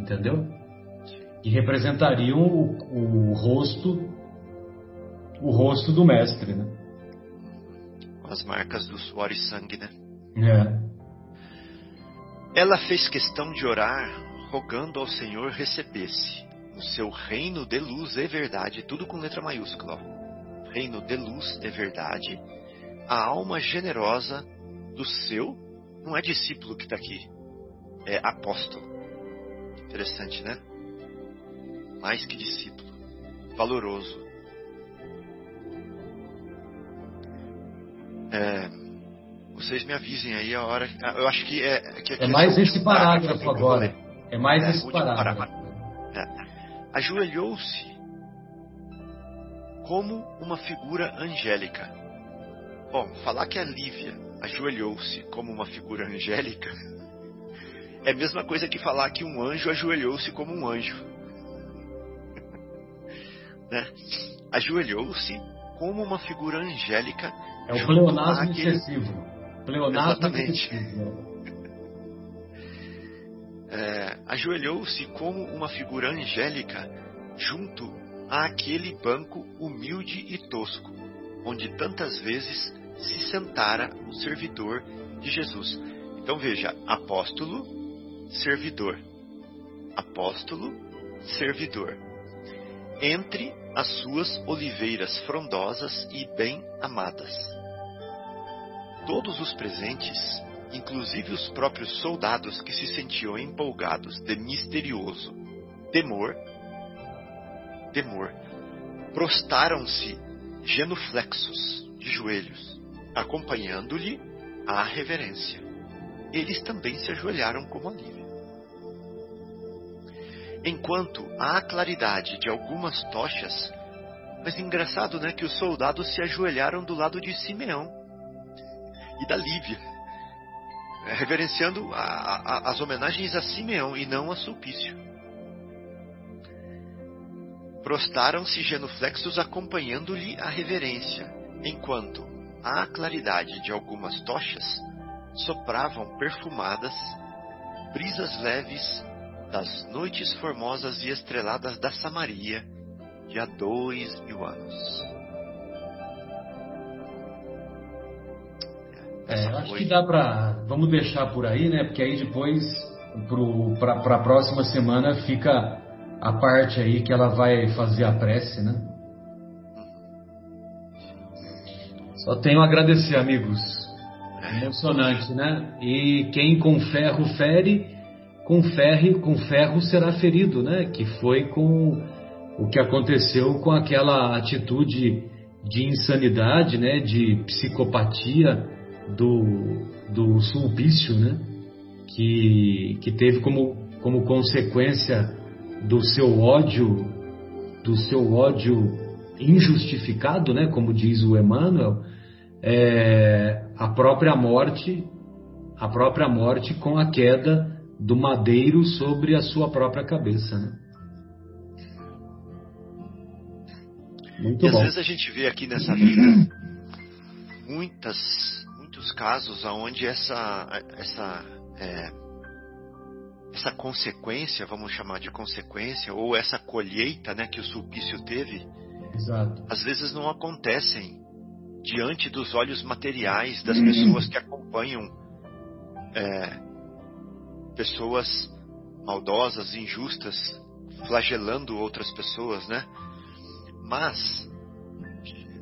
Entendeu? 0.00 0.46
Que 1.42 1.50
representariam 1.50 2.40
o, 2.40 3.30
o 3.30 3.34
rosto 3.34 4.08
o 5.42 5.50
rosto 5.50 5.92
do 5.92 6.04
mestre, 6.04 6.54
né? 6.54 6.66
As 8.24 8.44
marcas 8.44 8.86
do 8.86 8.98
suor 8.98 9.32
e 9.32 9.36
sangue, 9.36 9.78
né? 9.78 9.88
É. 10.36 12.60
Ela 12.60 12.76
fez 12.86 13.08
questão 13.08 13.50
de 13.52 13.66
orar, 13.66 14.08
rogando 14.50 15.00
ao 15.00 15.06
Senhor 15.06 15.50
recebesse 15.50 16.44
no 16.74 16.82
seu 16.82 17.10
reino 17.10 17.66
de 17.66 17.78
luz 17.78 18.16
e 18.16 18.26
verdade, 18.26 18.82
tudo 18.82 19.06
com 19.06 19.18
letra 19.18 19.42
maiúscula. 19.42 20.19
Reino 20.70 21.00
de 21.02 21.16
luz 21.16 21.58
e 21.62 21.68
verdade, 21.68 22.38
a 23.08 23.24
alma 23.24 23.60
generosa 23.60 24.44
do 24.94 25.04
seu, 25.04 25.56
não 26.04 26.16
é 26.16 26.20
discípulo 26.20 26.76
que 26.76 26.84
está 26.84 26.96
aqui, 26.96 27.28
é 28.06 28.20
apóstolo. 28.22 28.88
Interessante, 29.86 30.42
né? 30.42 30.58
Mais 32.00 32.24
que 32.24 32.36
discípulo, 32.36 32.88
valoroso. 33.56 34.30
É, 38.32 38.70
vocês 39.54 39.84
me 39.84 39.92
avisem 39.92 40.34
aí 40.34 40.54
a 40.54 40.64
hora. 40.64 40.88
Eu 41.16 41.28
acho 41.28 41.44
que 41.46 41.62
é. 41.62 41.80
Que 42.02 42.14
é 42.14 42.26
mais 42.28 42.56
esse 42.56 42.82
parágrafo 42.82 43.50
agora. 43.50 43.94
É 44.30 44.38
mais 44.38 44.62
é, 44.62 44.70
esse 44.70 44.90
parágrafo. 44.90 45.38
parágrafo. 45.38 46.16
É. 46.16 46.98
Ajoelhou-se 46.98 47.89
como 49.90 50.24
uma 50.40 50.56
figura 50.56 51.12
angélica. 51.18 51.92
Bom, 52.92 53.12
falar 53.24 53.48
que 53.48 53.58
a 53.58 53.64
Lívia 53.64 54.14
ajoelhou-se 54.40 55.24
como 55.32 55.50
uma 55.50 55.66
figura 55.66 56.06
angélica 56.06 56.70
é 58.06 58.12
a 58.12 58.14
mesma 58.14 58.44
coisa 58.44 58.68
que 58.68 58.78
falar 58.78 59.10
que 59.10 59.24
um 59.24 59.42
anjo 59.42 59.68
ajoelhou-se 59.68 60.30
como 60.30 60.54
um 60.54 60.68
anjo. 60.68 60.94
né? 63.68 63.84
Ajoelhou-se 64.52 65.36
como 65.80 66.04
uma 66.04 66.20
figura 66.20 66.58
angélica. 66.58 67.32
É 67.66 67.74
o 67.74 67.86
pleonasmo 67.86 68.52
excessivo. 68.52 69.12
Pleonasmo 69.66 70.12
Exatamente. 70.12 70.70
É, 73.70 74.18
Ajoelhou-se 74.28 75.04
como 75.18 75.42
uma 75.46 75.68
figura 75.68 76.12
angélica 76.12 76.88
junto 77.36 77.99
àquele 78.30 78.94
banco 79.02 79.40
humilde 79.58 80.24
e 80.28 80.38
tosco, 80.48 80.90
onde 81.44 81.76
tantas 81.76 82.18
vezes 82.20 82.72
se 82.98 83.30
sentara 83.30 83.90
o 84.08 84.14
servidor 84.14 84.82
de 85.20 85.30
Jesus. 85.30 85.78
Então 86.18 86.38
veja, 86.38 86.74
apóstolo, 86.86 87.66
servidor. 88.30 88.98
Apóstolo, 89.96 90.72
servidor. 91.38 91.96
Entre 93.02 93.52
as 93.74 93.88
suas 94.02 94.36
oliveiras 94.46 95.18
frondosas 95.20 96.06
e 96.12 96.26
bem 96.36 96.62
amadas 96.80 97.60
todos 99.10 99.40
os 99.40 99.52
presentes, 99.54 100.16
inclusive 100.72 101.32
os 101.32 101.48
próprios 101.50 102.00
soldados 102.00 102.62
que 102.62 102.72
se 102.72 102.86
sentiam 102.94 103.36
empolgados 103.36 104.20
de 104.20 104.36
misterioso 104.36 105.34
temor, 105.90 106.36
temor, 107.92 108.32
prostaram-se 109.12 110.18
genuflexos 110.64 111.88
de 111.98 112.08
joelhos, 112.10 112.80
acompanhando-lhe 113.14 114.20
a 114.66 114.82
reverência. 114.82 115.60
Eles 116.32 116.62
também 116.62 116.98
se 116.98 117.10
ajoelharam 117.10 117.66
como 117.66 117.88
alívio. 117.88 118.20
Enquanto 120.64 121.26
a 121.38 121.60
claridade 121.62 122.38
de 122.38 122.48
algumas 122.48 123.02
tochas, 123.10 123.72
mas 124.44 124.58
engraçado, 124.58 125.18
né, 125.18 125.32
que 125.32 125.44
os 125.44 125.58
soldados 125.58 126.14
se 126.14 126.22
ajoelharam 126.22 126.84
do 126.84 126.94
lado 126.94 127.20
de 127.20 127.34
Simeão 127.34 127.90
e 129.20 129.26
da 129.26 129.36
Lívia, 129.36 129.78
reverenciando 131.16 131.92
a, 131.92 131.98
a, 131.98 132.70
as 132.70 132.80
homenagens 132.80 133.34
a 133.34 133.42
Simeão 133.42 133.96
e 133.96 134.06
não 134.06 134.30
a 134.30 134.36
Sulpício. 134.36 135.09
Prostaram-se 137.82 138.62
genuflexos 138.62 139.38
acompanhando-lhe 139.38 140.38
a 140.38 140.48
reverência, 140.48 141.32
enquanto, 141.64 142.26
à 142.62 142.86
claridade 142.86 143.62
de 143.62 143.72
algumas 143.72 144.20
tochas, 144.22 144.64
sopravam 145.34 146.18
perfumadas 146.18 146.94
brisas 147.92 148.40
leves 148.42 149.04
das 149.50 149.88
noites 149.90 150.32
formosas 150.34 151.02
e 151.02 151.08
estreladas 151.08 151.78
da 151.78 151.90
Samaria 151.90 152.64
de 153.28 153.38
há 153.38 153.46
dois 153.46 154.20
mil 154.20 154.44
anos. 154.44 154.74
É, 159.28 159.46
acho 159.46 159.74
que 159.74 159.84
dá 159.84 160.02
para. 160.02 160.64
Vamos 160.66 160.90
deixar 160.90 161.26
por 161.32 161.46
aí, 161.46 161.68
né? 161.68 161.84
Porque 161.84 162.02
aí 162.02 162.16
depois, 162.16 162.62
para 163.78 164.16
a 164.16 164.22
próxima 164.22 164.64
semana, 164.64 165.14
fica 165.22 165.79
a 166.20 166.32
parte 166.32 166.80
aí 166.80 167.02
que 167.02 167.12
ela 167.12 167.28
vai 167.28 167.68
fazer 167.68 168.04
a 168.04 168.12
prece, 168.12 168.62
né? 168.62 168.74
Só 172.16 172.36
tenho 172.36 172.60
a 172.60 172.64
agradecer, 172.64 173.16
amigos. 173.16 173.58
Emocionante, 174.62 175.32
né? 175.32 175.78
E 175.80 176.30
quem 176.32 176.58
com 176.58 176.78
ferro 176.80 177.24
fere, 177.36 177.86
com 178.46 178.62
ferro, 178.62 179.20
com 179.20 179.36
ferro 179.36 179.80
será 179.80 180.12
ferido, 180.12 180.62
né? 180.62 180.86
Que 180.86 181.04
foi 181.20 181.48
com 181.48 182.02
o 182.58 182.68
que 182.68 182.78
aconteceu 182.78 183.60
com 183.60 183.70
aquela 183.70 184.36
atitude 184.36 185.24
de 185.64 185.86
insanidade, 185.86 186.76
né? 186.76 187.00
De 187.00 187.42
psicopatia 187.46 188.66
do, 189.16 189.86
do 190.12 190.40
Sulpício, 190.40 191.14
né? 191.14 191.50
que, 192.14 192.98
que 193.00 193.12
teve 193.12 193.40
como, 193.40 193.76
como 194.02 194.24
consequência 194.24 195.36
do 195.88 196.02
seu 196.02 196.40
ódio, 196.40 197.04
do 197.84 197.96
seu 197.96 198.32
ódio 198.34 198.98
injustificado, 199.38 200.52
né? 200.52 200.68
como 200.68 200.92
diz 200.92 201.22
o 201.22 201.36
Emmanuel, 201.36 202.04
é, 202.62 203.66
a 203.76 203.88
própria 203.88 204.36
morte, 204.36 205.04
a 205.78 205.88
própria 205.88 206.28
morte 206.28 206.74
com 206.74 206.98
a 206.98 207.10
queda 207.10 207.80
do 207.98 208.14
madeiro 208.14 208.84
sobre 208.84 209.34
a 209.34 209.40
sua 209.40 209.70
própria 209.70 210.04
cabeça. 210.04 210.58
Né? 210.58 210.72
Muito 214.40 214.66
e 214.66 214.70
bom. 214.70 214.76
às 214.76 214.82
vezes 214.84 214.98
a 214.98 215.02
gente 215.02 215.30
vê 215.32 215.46
aqui 215.46 215.66
nessa 215.66 215.94
vida 215.94 216.22
muitas, 217.68 218.16
muitos 218.78 219.12
casos 219.12 219.64
onde 219.64 220.06
essa, 220.06 220.82
essa, 220.96 221.44
é, 221.78 222.19
essa 223.60 223.72
consequência, 223.72 224.64
vamos 224.64 224.90
chamar 224.92 225.20
de 225.20 225.30
consequência, 225.30 226.14
ou 226.14 226.34
essa 226.34 226.58
colheita 226.58 227.34
né, 227.34 227.46
que 227.46 227.60
o 227.60 227.64
sulpício 227.64 228.24
teve, 228.24 228.66
Exato. 229.14 229.64
às 229.68 229.82
vezes 229.82 230.12
não 230.12 230.28
acontecem 230.30 231.20
diante 231.82 232.30
dos 232.30 232.54
olhos 232.54 232.82
materiais 232.82 233.62
das 233.62 233.78
pessoas 233.78 234.28
que 234.28 234.38
acompanham 234.38 235.02
é, 236.14 236.60
pessoas 237.76 238.50
maldosas, 239.04 239.74
injustas, 239.74 240.36
flagelando 241.06 241.76
outras 241.76 242.10
pessoas, 242.12 242.66
né? 242.68 242.84
Mas 243.82 244.48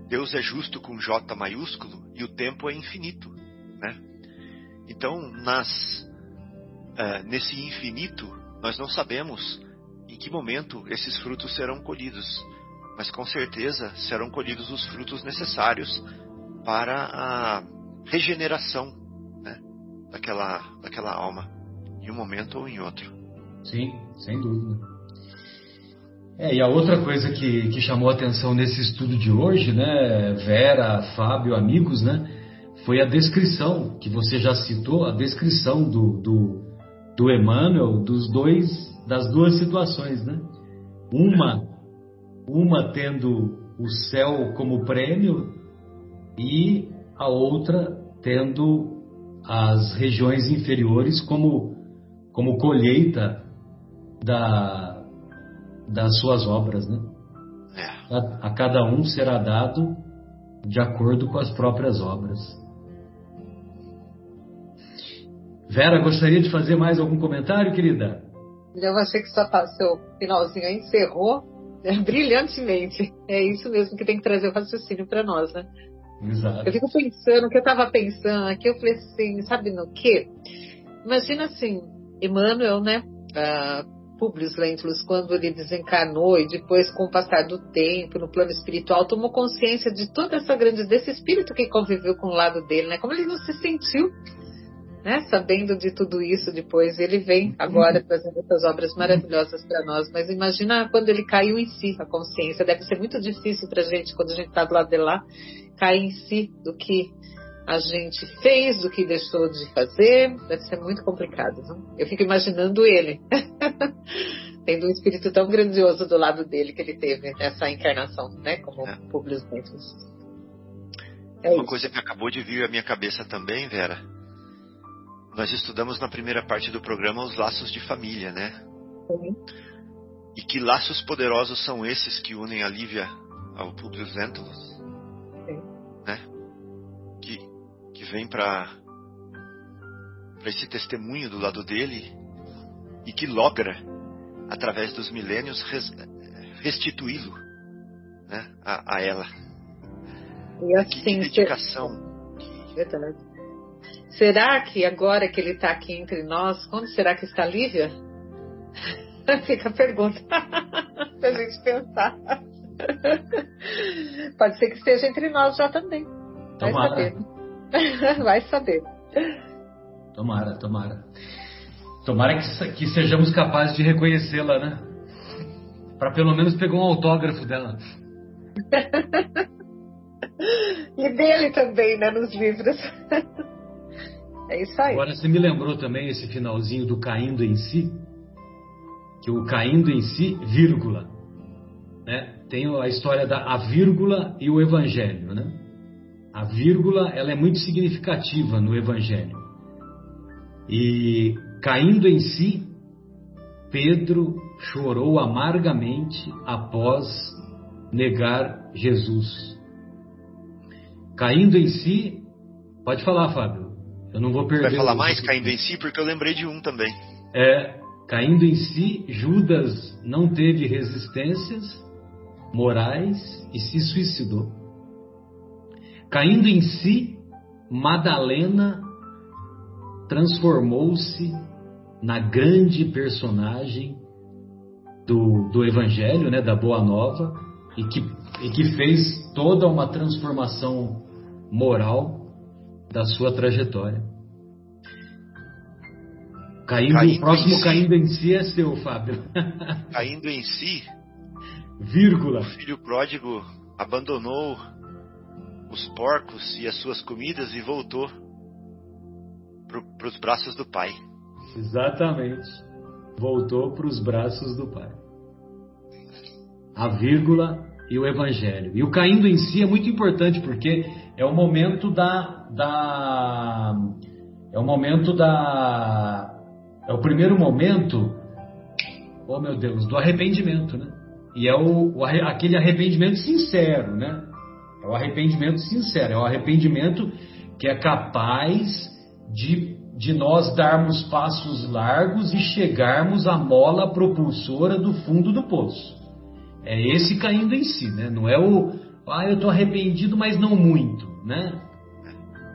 Deus 0.09 0.34
é 0.34 0.42
justo 0.42 0.80
com 0.80 0.99
J 0.99 1.34
maiúsculo 1.34 2.05
e 2.14 2.24
o 2.24 2.28
tempo 2.28 2.68
é 2.68 2.74
infinito, 2.74 3.28
né? 3.80 3.96
Então, 4.88 5.30
nas, 5.30 6.07
uh, 6.99 7.28
nesse 7.28 7.55
infinito, 7.61 8.26
nós 8.62 8.78
não 8.78 8.88
sabemos 8.88 9.61
em 10.09 10.16
que 10.16 10.30
momento 10.30 10.84
esses 10.88 11.16
frutos 11.18 11.55
serão 11.55 11.80
colhidos, 11.82 12.26
mas 12.96 13.11
com 13.11 13.24
certeza 13.24 13.90
serão 14.09 14.30
colhidos 14.30 14.70
os 14.70 14.84
frutos 14.86 15.22
necessários 15.22 16.03
para 16.64 16.94
a 16.94 17.62
regeneração 18.07 18.86
né, 19.42 19.59
daquela, 20.11 20.62
daquela 20.82 21.12
alma, 21.12 21.49
em 22.03 22.11
um 22.11 22.14
momento 22.14 22.59
ou 22.59 22.68
em 22.68 22.80
outro. 22.80 23.11
Sim, 23.64 23.92
sem 24.24 24.40
dúvida. 24.40 24.99
É, 26.38 26.55
e 26.55 26.61
a 26.61 26.68
outra 26.68 27.03
coisa 27.03 27.32
que, 27.32 27.68
que 27.68 27.80
chamou 27.80 28.09
a 28.09 28.14
atenção 28.14 28.55
nesse 28.55 28.80
estudo 28.80 29.16
de 29.16 29.30
hoje, 29.30 29.72
né, 29.72 30.34
Vera, 30.46 31.03
Fábio, 31.16 31.55
amigos, 31.55 32.01
né, 32.01 32.30
foi 32.86 33.01
a 33.01 33.05
descrição 33.05 33.99
que 33.99 34.09
você 34.09 34.38
já 34.38 34.55
citou, 34.55 35.05
a 35.05 35.12
descrição 35.12 35.82
do, 35.82 36.22
do, 36.22 36.67
do 37.18 37.28
Emmanuel 37.32 37.98
dos 38.04 38.30
dois, 38.30 38.70
das 39.08 39.28
duas 39.32 39.58
situações, 39.58 40.24
né? 40.24 40.40
Uma, 41.12 41.66
uma 42.46 42.92
tendo 42.92 43.58
o 43.76 43.88
céu 44.08 44.52
como 44.56 44.84
prêmio 44.84 45.52
e 46.38 46.88
a 47.16 47.26
outra 47.26 47.98
tendo 48.22 49.02
as 49.44 49.94
regiões 49.96 50.48
inferiores 50.48 51.20
como, 51.22 51.74
como 52.32 52.56
colheita 52.58 53.42
da, 54.24 55.02
das 55.88 56.20
suas 56.20 56.46
obras, 56.46 56.88
né? 56.88 57.00
É. 57.74 58.14
A, 58.14 58.46
a 58.48 58.50
cada 58.54 58.84
um 58.84 59.02
será 59.02 59.38
dado 59.38 59.96
de 60.64 60.80
acordo 60.80 61.26
com 61.28 61.38
as 61.38 61.50
próprias 61.50 62.00
obras. 62.00 62.38
Vera, 65.70 66.02
gostaria 66.02 66.40
de 66.40 66.50
fazer 66.50 66.76
mais 66.76 66.98
algum 66.98 67.18
comentário, 67.18 67.72
querida? 67.72 68.22
Eu 68.74 68.96
achei 68.96 69.20
que 69.22 69.28
só 69.28 69.44
seu 69.76 69.98
finalzinho 70.18 70.66
aí 70.66 70.78
encerrou 70.78 71.42
né, 71.84 71.98
brilhantemente. 72.04 73.12
É 73.28 73.42
isso 73.42 73.68
mesmo 73.70 73.96
que 73.96 74.04
tem 74.04 74.16
que 74.16 74.22
trazer 74.22 74.48
o 74.48 74.52
raciocínio 74.52 75.06
para 75.06 75.22
nós, 75.22 75.52
né? 75.52 75.66
Exato. 76.22 76.66
Eu 76.66 76.72
fico 76.72 76.90
pensando, 76.92 77.46
o 77.46 77.48
que 77.48 77.58
eu 77.58 77.60
estava 77.60 77.90
pensando 77.90 78.48
aqui, 78.48 78.68
eu 78.68 78.74
falei 78.76 78.94
assim, 78.94 79.42
sabe 79.42 79.70
no 79.70 79.92
quê? 79.92 80.26
Imagina 81.04 81.44
assim, 81.44 81.80
Emmanuel, 82.20 82.80
né? 82.80 83.02
Uh, 83.30 83.98
Publius 84.18 84.56
Lentulus, 84.56 85.00
quando 85.04 85.32
ele 85.32 85.52
desencarnou 85.52 86.38
e 86.40 86.48
depois, 86.48 86.90
com 86.90 87.04
o 87.04 87.10
passar 87.10 87.46
do 87.46 87.58
tempo, 87.70 88.18
no 88.18 88.28
plano 88.28 88.50
espiritual, 88.50 89.06
tomou 89.06 89.30
consciência 89.30 89.92
de 89.92 90.12
toda 90.12 90.36
essa 90.36 90.56
grande, 90.56 90.88
desse 90.88 91.12
espírito 91.12 91.54
que 91.54 91.68
conviveu 91.68 92.16
com 92.16 92.26
o 92.26 92.34
lado 92.34 92.66
dele, 92.66 92.88
né? 92.88 92.98
Como 92.98 93.12
ele 93.12 93.26
não 93.26 93.36
se 93.38 93.52
sentiu, 93.60 94.10
né? 95.09 95.22
Sabendo 95.30 95.74
de 95.78 95.90
tudo 95.90 96.20
isso 96.20 96.52
depois. 96.52 96.98
Ele 96.98 97.18
vem 97.18 97.54
agora 97.59 98.04
trazendo 98.06 98.38
essas 98.40 98.62
obras 98.64 98.94
maravilhosas 98.94 99.64
para 99.64 99.82
nós, 99.86 100.11
mas 100.12 100.28
imagina 100.28 100.86
quando 100.90 101.09
ele 101.09 101.24
caiu 101.24 101.59
em 101.59 101.64
si, 101.64 101.96
a 101.98 102.04
consciência. 102.04 102.62
Deve 102.62 102.82
ser 102.82 102.98
muito 102.98 103.18
difícil 103.18 103.66
para 103.70 103.80
a 103.80 103.86
gente, 103.86 104.14
quando 104.14 104.32
a 104.32 104.34
gente 104.34 104.48
está 104.48 104.66
do 104.66 104.74
lado 104.74 104.90
de 104.90 104.98
lá, 104.98 105.24
cair 105.78 106.02
em 106.02 106.11
si 106.11 106.50
do 106.62 106.76
que 106.76 107.11
a 107.66 107.78
gente 107.78 108.26
fez, 108.42 108.82
do 108.82 108.90
que 108.90 109.06
deixou 109.06 109.50
de 109.50 109.72
fazer. 109.72 110.36
Deve 110.46 110.61
ser 110.64 110.78
muito 110.78 111.02
complicado. 111.02 111.62
Não? 111.62 111.96
Eu 111.98 112.06
fico 112.06 112.22
imaginando 112.22 112.84
ele, 112.84 113.18
tendo 114.66 114.86
um 114.86 114.90
espírito 114.90 115.32
tão 115.32 115.48
grandioso 115.48 116.06
do 116.06 116.18
lado 116.18 116.44
dele 116.44 116.74
que 116.74 116.82
ele 116.82 116.98
teve 116.98 117.32
nessa 117.32 117.70
encarnação, 117.70 118.28
né? 118.40 118.59
Como 118.59 118.86
é. 118.86 118.98
Publius 119.11 119.42
Ventus. 119.44 119.86
É 121.42 121.48
Uma 121.48 121.62
isso. 121.62 121.66
coisa 121.66 121.88
que 121.88 121.98
acabou 121.98 122.30
de 122.30 122.42
vir 122.42 122.62
à 122.62 122.68
minha 122.68 122.82
cabeça 122.82 123.24
também, 123.24 123.68
Vera. 123.68 124.17
Nós 125.39 125.53
estudamos 125.53 126.01
na 126.01 126.09
primeira 126.09 126.45
parte 126.45 126.68
do 126.72 126.80
programa 126.80 127.22
os 127.22 127.36
laços 127.36 127.70
de 127.70 127.78
família, 127.78 128.32
né? 128.32 128.51
Sim. 129.07 129.36
E 130.36 130.43
que 130.43 130.59
laços 130.59 131.01
poderosos 131.03 131.64
são 131.64 131.86
esses 131.86 132.18
que 132.18 132.34
unem 132.34 132.64
a 132.64 132.68
Lívia 132.68 133.09
ao 133.55 133.72
Publius 133.72 134.12
Lentulus? 134.16 134.59
Sim. 135.47 135.62
Né? 136.05 136.28
que 137.95 138.05
vem 138.05 138.26
para 138.28 138.68
esse 140.45 140.68
testemunho 140.68 141.30
do 141.30 141.39
lado 141.39 141.64
dele 141.64 142.12
e 143.07 143.12
que 143.12 143.26
logra, 143.26 143.76
através 144.49 144.93
dos 144.95 145.11
milênios, 145.11 145.62
restituí-lo 146.62 147.32
né, 148.28 148.55
a, 148.64 148.97
a, 148.97 149.01
ela. 149.01 149.26
E 150.62 150.76
assim, 150.76 150.89
que 150.89 151.18
dedicação. 151.18 151.89
Verdade. 152.74 153.28
Será 154.11 154.61
que 154.62 154.84
agora 154.84 155.28
que 155.28 155.40
ele 155.40 155.52
está 155.52 155.70
aqui 155.70 155.92
entre 155.92 156.22
nós, 156.22 156.66
quando 156.66 156.88
será 156.88 157.14
que 157.14 157.24
está 157.24 157.44
Lívia? 157.44 157.90
Fica 159.46 159.68
a 159.68 159.72
pergunta 159.72 160.20
para 160.28 161.28
a 161.28 161.32
gente 161.32 161.62
pensar. 161.62 162.16
Pode 164.38 164.59
ser 164.59 164.70
que 164.70 164.78
esteja 164.78 165.06
entre 165.06 165.28
nós 165.28 165.56
já 165.56 165.68
também. 165.68 166.04
Vai 166.61 166.72
Tomara. 166.72 166.88
saber. 166.90 167.14
Vai 168.24 168.40
saber. 168.42 168.82
Tomara, 170.14 170.59
tomara. 170.59 171.04
Tomara 172.04 172.38
que, 172.38 172.72
que 172.72 172.86
sejamos 172.88 173.32
capazes 173.34 173.76
de 173.76 173.82
reconhecê-la, 173.82 174.59
né? 174.59 174.78
Para 175.98 176.12
pelo 176.12 176.34
menos 176.34 176.56
pegar 176.56 176.74
um 176.74 176.82
autógrafo 176.82 177.44
dela. 177.46 177.76
e 180.96 181.09
dele 181.11 181.50
também, 181.50 181.98
né? 181.98 182.11
Nos 182.11 182.34
livros. 182.34 182.76
É 184.49 184.62
isso 184.62 184.80
aí. 184.80 184.94
Agora, 184.94 185.14
você 185.14 185.28
me 185.28 185.38
lembrou 185.38 185.76
também 185.76 186.09
esse 186.09 186.26
finalzinho 186.28 186.86
do 186.86 186.99
caindo 186.99 187.44
em 187.44 187.57
si? 187.57 187.92
Que 189.22 189.30
o 189.30 189.44
caindo 189.44 189.90
em 189.90 190.01
si, 190.01 190.34
vírgula. 190.46 191.09
Né? 192.07 192.42
Tem 192.49 192.66
a 192.66 192.88
história 192.88 193.26
da 193.26 193.44
a 193.44 193.57
vírgula 193.68 194.36
e 194.40 194.49
o 194.49 194.61
evangelho, 194.61 195.34
né? 195.34 195.59
A 196.38 196.44
vírgula 196.44 197.09
ela 197.09 197.32
é 197.32 197.34
muito 197.34 197.59
significativa 197.59 198.61
no 198.61 198.76
Evangelho. 198.76 199.36
E 200.68 201.34
caindo 201.62 202.07
em 202.07 202.20
si, 202.20 202.62
Pedro 203.72 204.36
chorou 204.72 205.18
amargamente 205.18 206.32
após 206.46 207.07
negar 207.92 208.70
Jesus. 208.72 209.59
Caindo 211.16 211.57
em 211.57 211.66
si, 211.66 212.22
pode 212.84 213.05
falar, 213.05 213.32
Fábio. 213.32 213.67
Eu 214.12 214.20
não 214.20 214.32
vou 214.32 214.46
perder. 214.46 214.68
Vai 214.68 214.76
falar 214.76 214.94
mais 214.94 215.20
caindo 215.20 215.48
em 215.48 215.59
si 215.59 215.76
porque 215.76 216.00
eu 216.00 216.04
lembrei 216.04 216.34
de 216.34 216.46
um 216.46 216.61
também. 216.61 216.92
É, 217.34 217.80
caindo 218.09 218.44
em 218.44 218.54
si, 218.54 219.04
Judas 219.09 219.98
não 220.04 220.28
teve 220.28 220.66
resistências 220.66 221.64
morais 222.52 223.18
e 223.52 223.59
se 223.59 223.80
suicidou. 223.80 224.50
Caindo 226.11 226.48
em 226.48 226.62
si, 226.62 227.18
Madalena 227.70 228.80
transformou-se 230.09 231.32
na 232.02 232.18
grande 232.18 232.86
personagem 232.86 233.98
do, 235.06 235.50
do 235.50 235.64
Evangelho, 235.64 236.30
né, 236.30 236.40
da 236.40 236.54
Boa 236.54 236.82
Nova, 236.82 237.34
e 237.76 237.84
que, 237.84 238.00
e 238.42 238.50
que 238.50 238.72
fez 238.76 239.32
toda 239.34 239.66
uma 239.66 239.88
transformação 239.88 241.02
moral 241.50 242.17
da 242.93 243.05
sua 243.05 243.32
trajetória. 243.32 244.03
Caindo, 246.66 246.95
caindo 246.95 247.16
o 247.16 247.20
próximo 247.20 247.55
em 247.55 247.61
caindo 247.62 247.95
si. 247.95 248.01
em 248.01 248.07
si 248.07 248.34
é 248.34 248.45
seu, 248.45 248.76
Fábio. 248.76 249.24
caindo 249.93 250.28
em 250.28 250.43
si, 250.43 250.82
vírgula. 251.80 252.41
O 252.41 252.45
filho 252.45 252.78
pródigo 252.78 253.43
abandonou 253.78 254.57
os 255.70 255.89
porcos 255.91 256.59
e 256.59 256.66
as 256.66 256.80
suas 256.82 257.01
comidas 257.03 257.55
e 257.55 257.61
voltou 257.62 258.09
para 259.99 260.09
os 260.09 260.18
braços 260.18 260.55
do 260.57 260.66
pai. 260.66 260.91
Exatamente. 261.57 262.49
Voltou 263.18 263.72
para 263.72 263.86
os 263.86 263.99
braços 263.99 264.57
do 264.57 264.68
Pai. 264.68 264.91
A 266.76 266.89
vírgula 266.89 267.66
e 267.91 267.99
o 267.99 268.07
Evangelho. 268.07 268.70
E 268.74 268.82
o 268.82 268.91
caindo 268.91 269.26
em 269.26 269.36
si 269.36 269.62
é 269.62 269.66
muito 269.66 269.89
importante 269.89 270.41
porque 270.41 270.84
é 271.18 271.24
o 271.24 271.34
momento 271.34 271.90
da, 271.90 272.46
da 272.54 273.74
é 274.52 274.58
o 274.58 274.62
momento 274.62 275.12
da 275.12 276.32
é 276.88 276.92
o 276.92 277.00
primeiro 277.00 277.36
momento, 277.36 278.14
oh 279.26 279.40
meu 279.40 279.58
Deus, 279.58 279.86
do 279.88 279.96
arrependimento, 279.96 280.78
né? 280.78 280.86
E 281.34 281.48
é 281.48 281.54
o, 281.54 281.98
o 281.98 282.04
aquele 282.04 282.56
arrependimento 282.56 283.16
sincero, 283.16 283.96
né? 283.96 284.22
É 284.82 284.86
o 284.86 284.94
arrependimento 284.94 285.58
sincero, 285.58 286.14
é 286.14 286.16
o 286.16 286.24
arrependimento 286.24 287.10
que 287.58 287.66
é 287.66 287.74
capaz 287.74 288.88
de, 289.34 289.76
de 289.98 290.14
nós 290.14 290.54
darmos 290.54 291.02
passos 291.10 291.68
largos 291.68 292.32
e 292.32 292.38
chegarmos 292.38 293.26
à 293.26 293.36
mola 293.36 293.92
propulsora 293.92 294.78
do 294.78 294.94
fundo 294.94 295.32
do 295.32 295.42
poço. 295.42 295.98
É 296.64 296.80
esse 296.80 297.18
caindo 297.18 297.54
em 297.54 297.64
si, 297.64 297.90
né? 297.90 298.08
Não 298.08 298.28
é 298.28 298.38
o, 298.38 298.88
ah, 299.11 299.26
eu 299.26 299.34
estou 299.34 299.50
arrependido, 299.50 300.16
mas 300.16 300.38
não 300.38 300.56
muito, 300.56 301.06
né? 301.24 301.61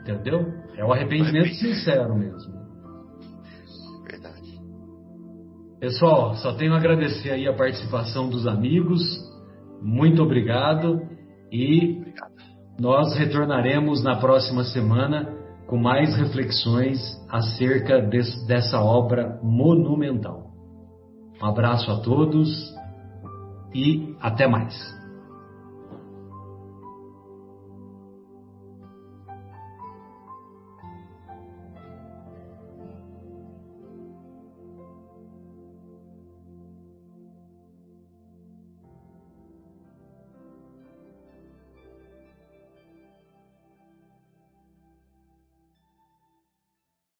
Entendeu? 0.00 0.52
É 0.76 0.84
o 0.84 0.92
arrependimento 0.92 1.54
sincero 1.54 2.14
mesmo. 2.14 2.52
Verdade. 4.06 4.60
Pessoal, 5.80 6.34
só 6.36 6.52
tenho 6.54 6.74
a 6.74 6.76
agradecer 6.76 7.30
aí 7.30 7.48
a 7.48 7.54
participação 7.54 8.28
dos 8.28 8.46
amigos. 8.46 9.00
Muito 9.82 10.22
obrigado 10.22 11.00
e 11.52 12.02
nós 12.78 13.16
retornaremos 13.16 14.02
na 14.02 14.16
próxima 14.16 14.64
semana 14.64 15.32
com 15.66 15.76
mais 15.76 16.14
reflexões 16.16 16.98
acerca 17.30 18.00
dessa 18.46 18.80
obra 18.80 19.38
monumental. 19.42 20.50
Um 21.42 21.46
abraço 21.46 21.90
a 21.90 22.00
todos 22.00 22.74
e 23.74 24.14
até 24.20 24.46
mais. 24.46 25.03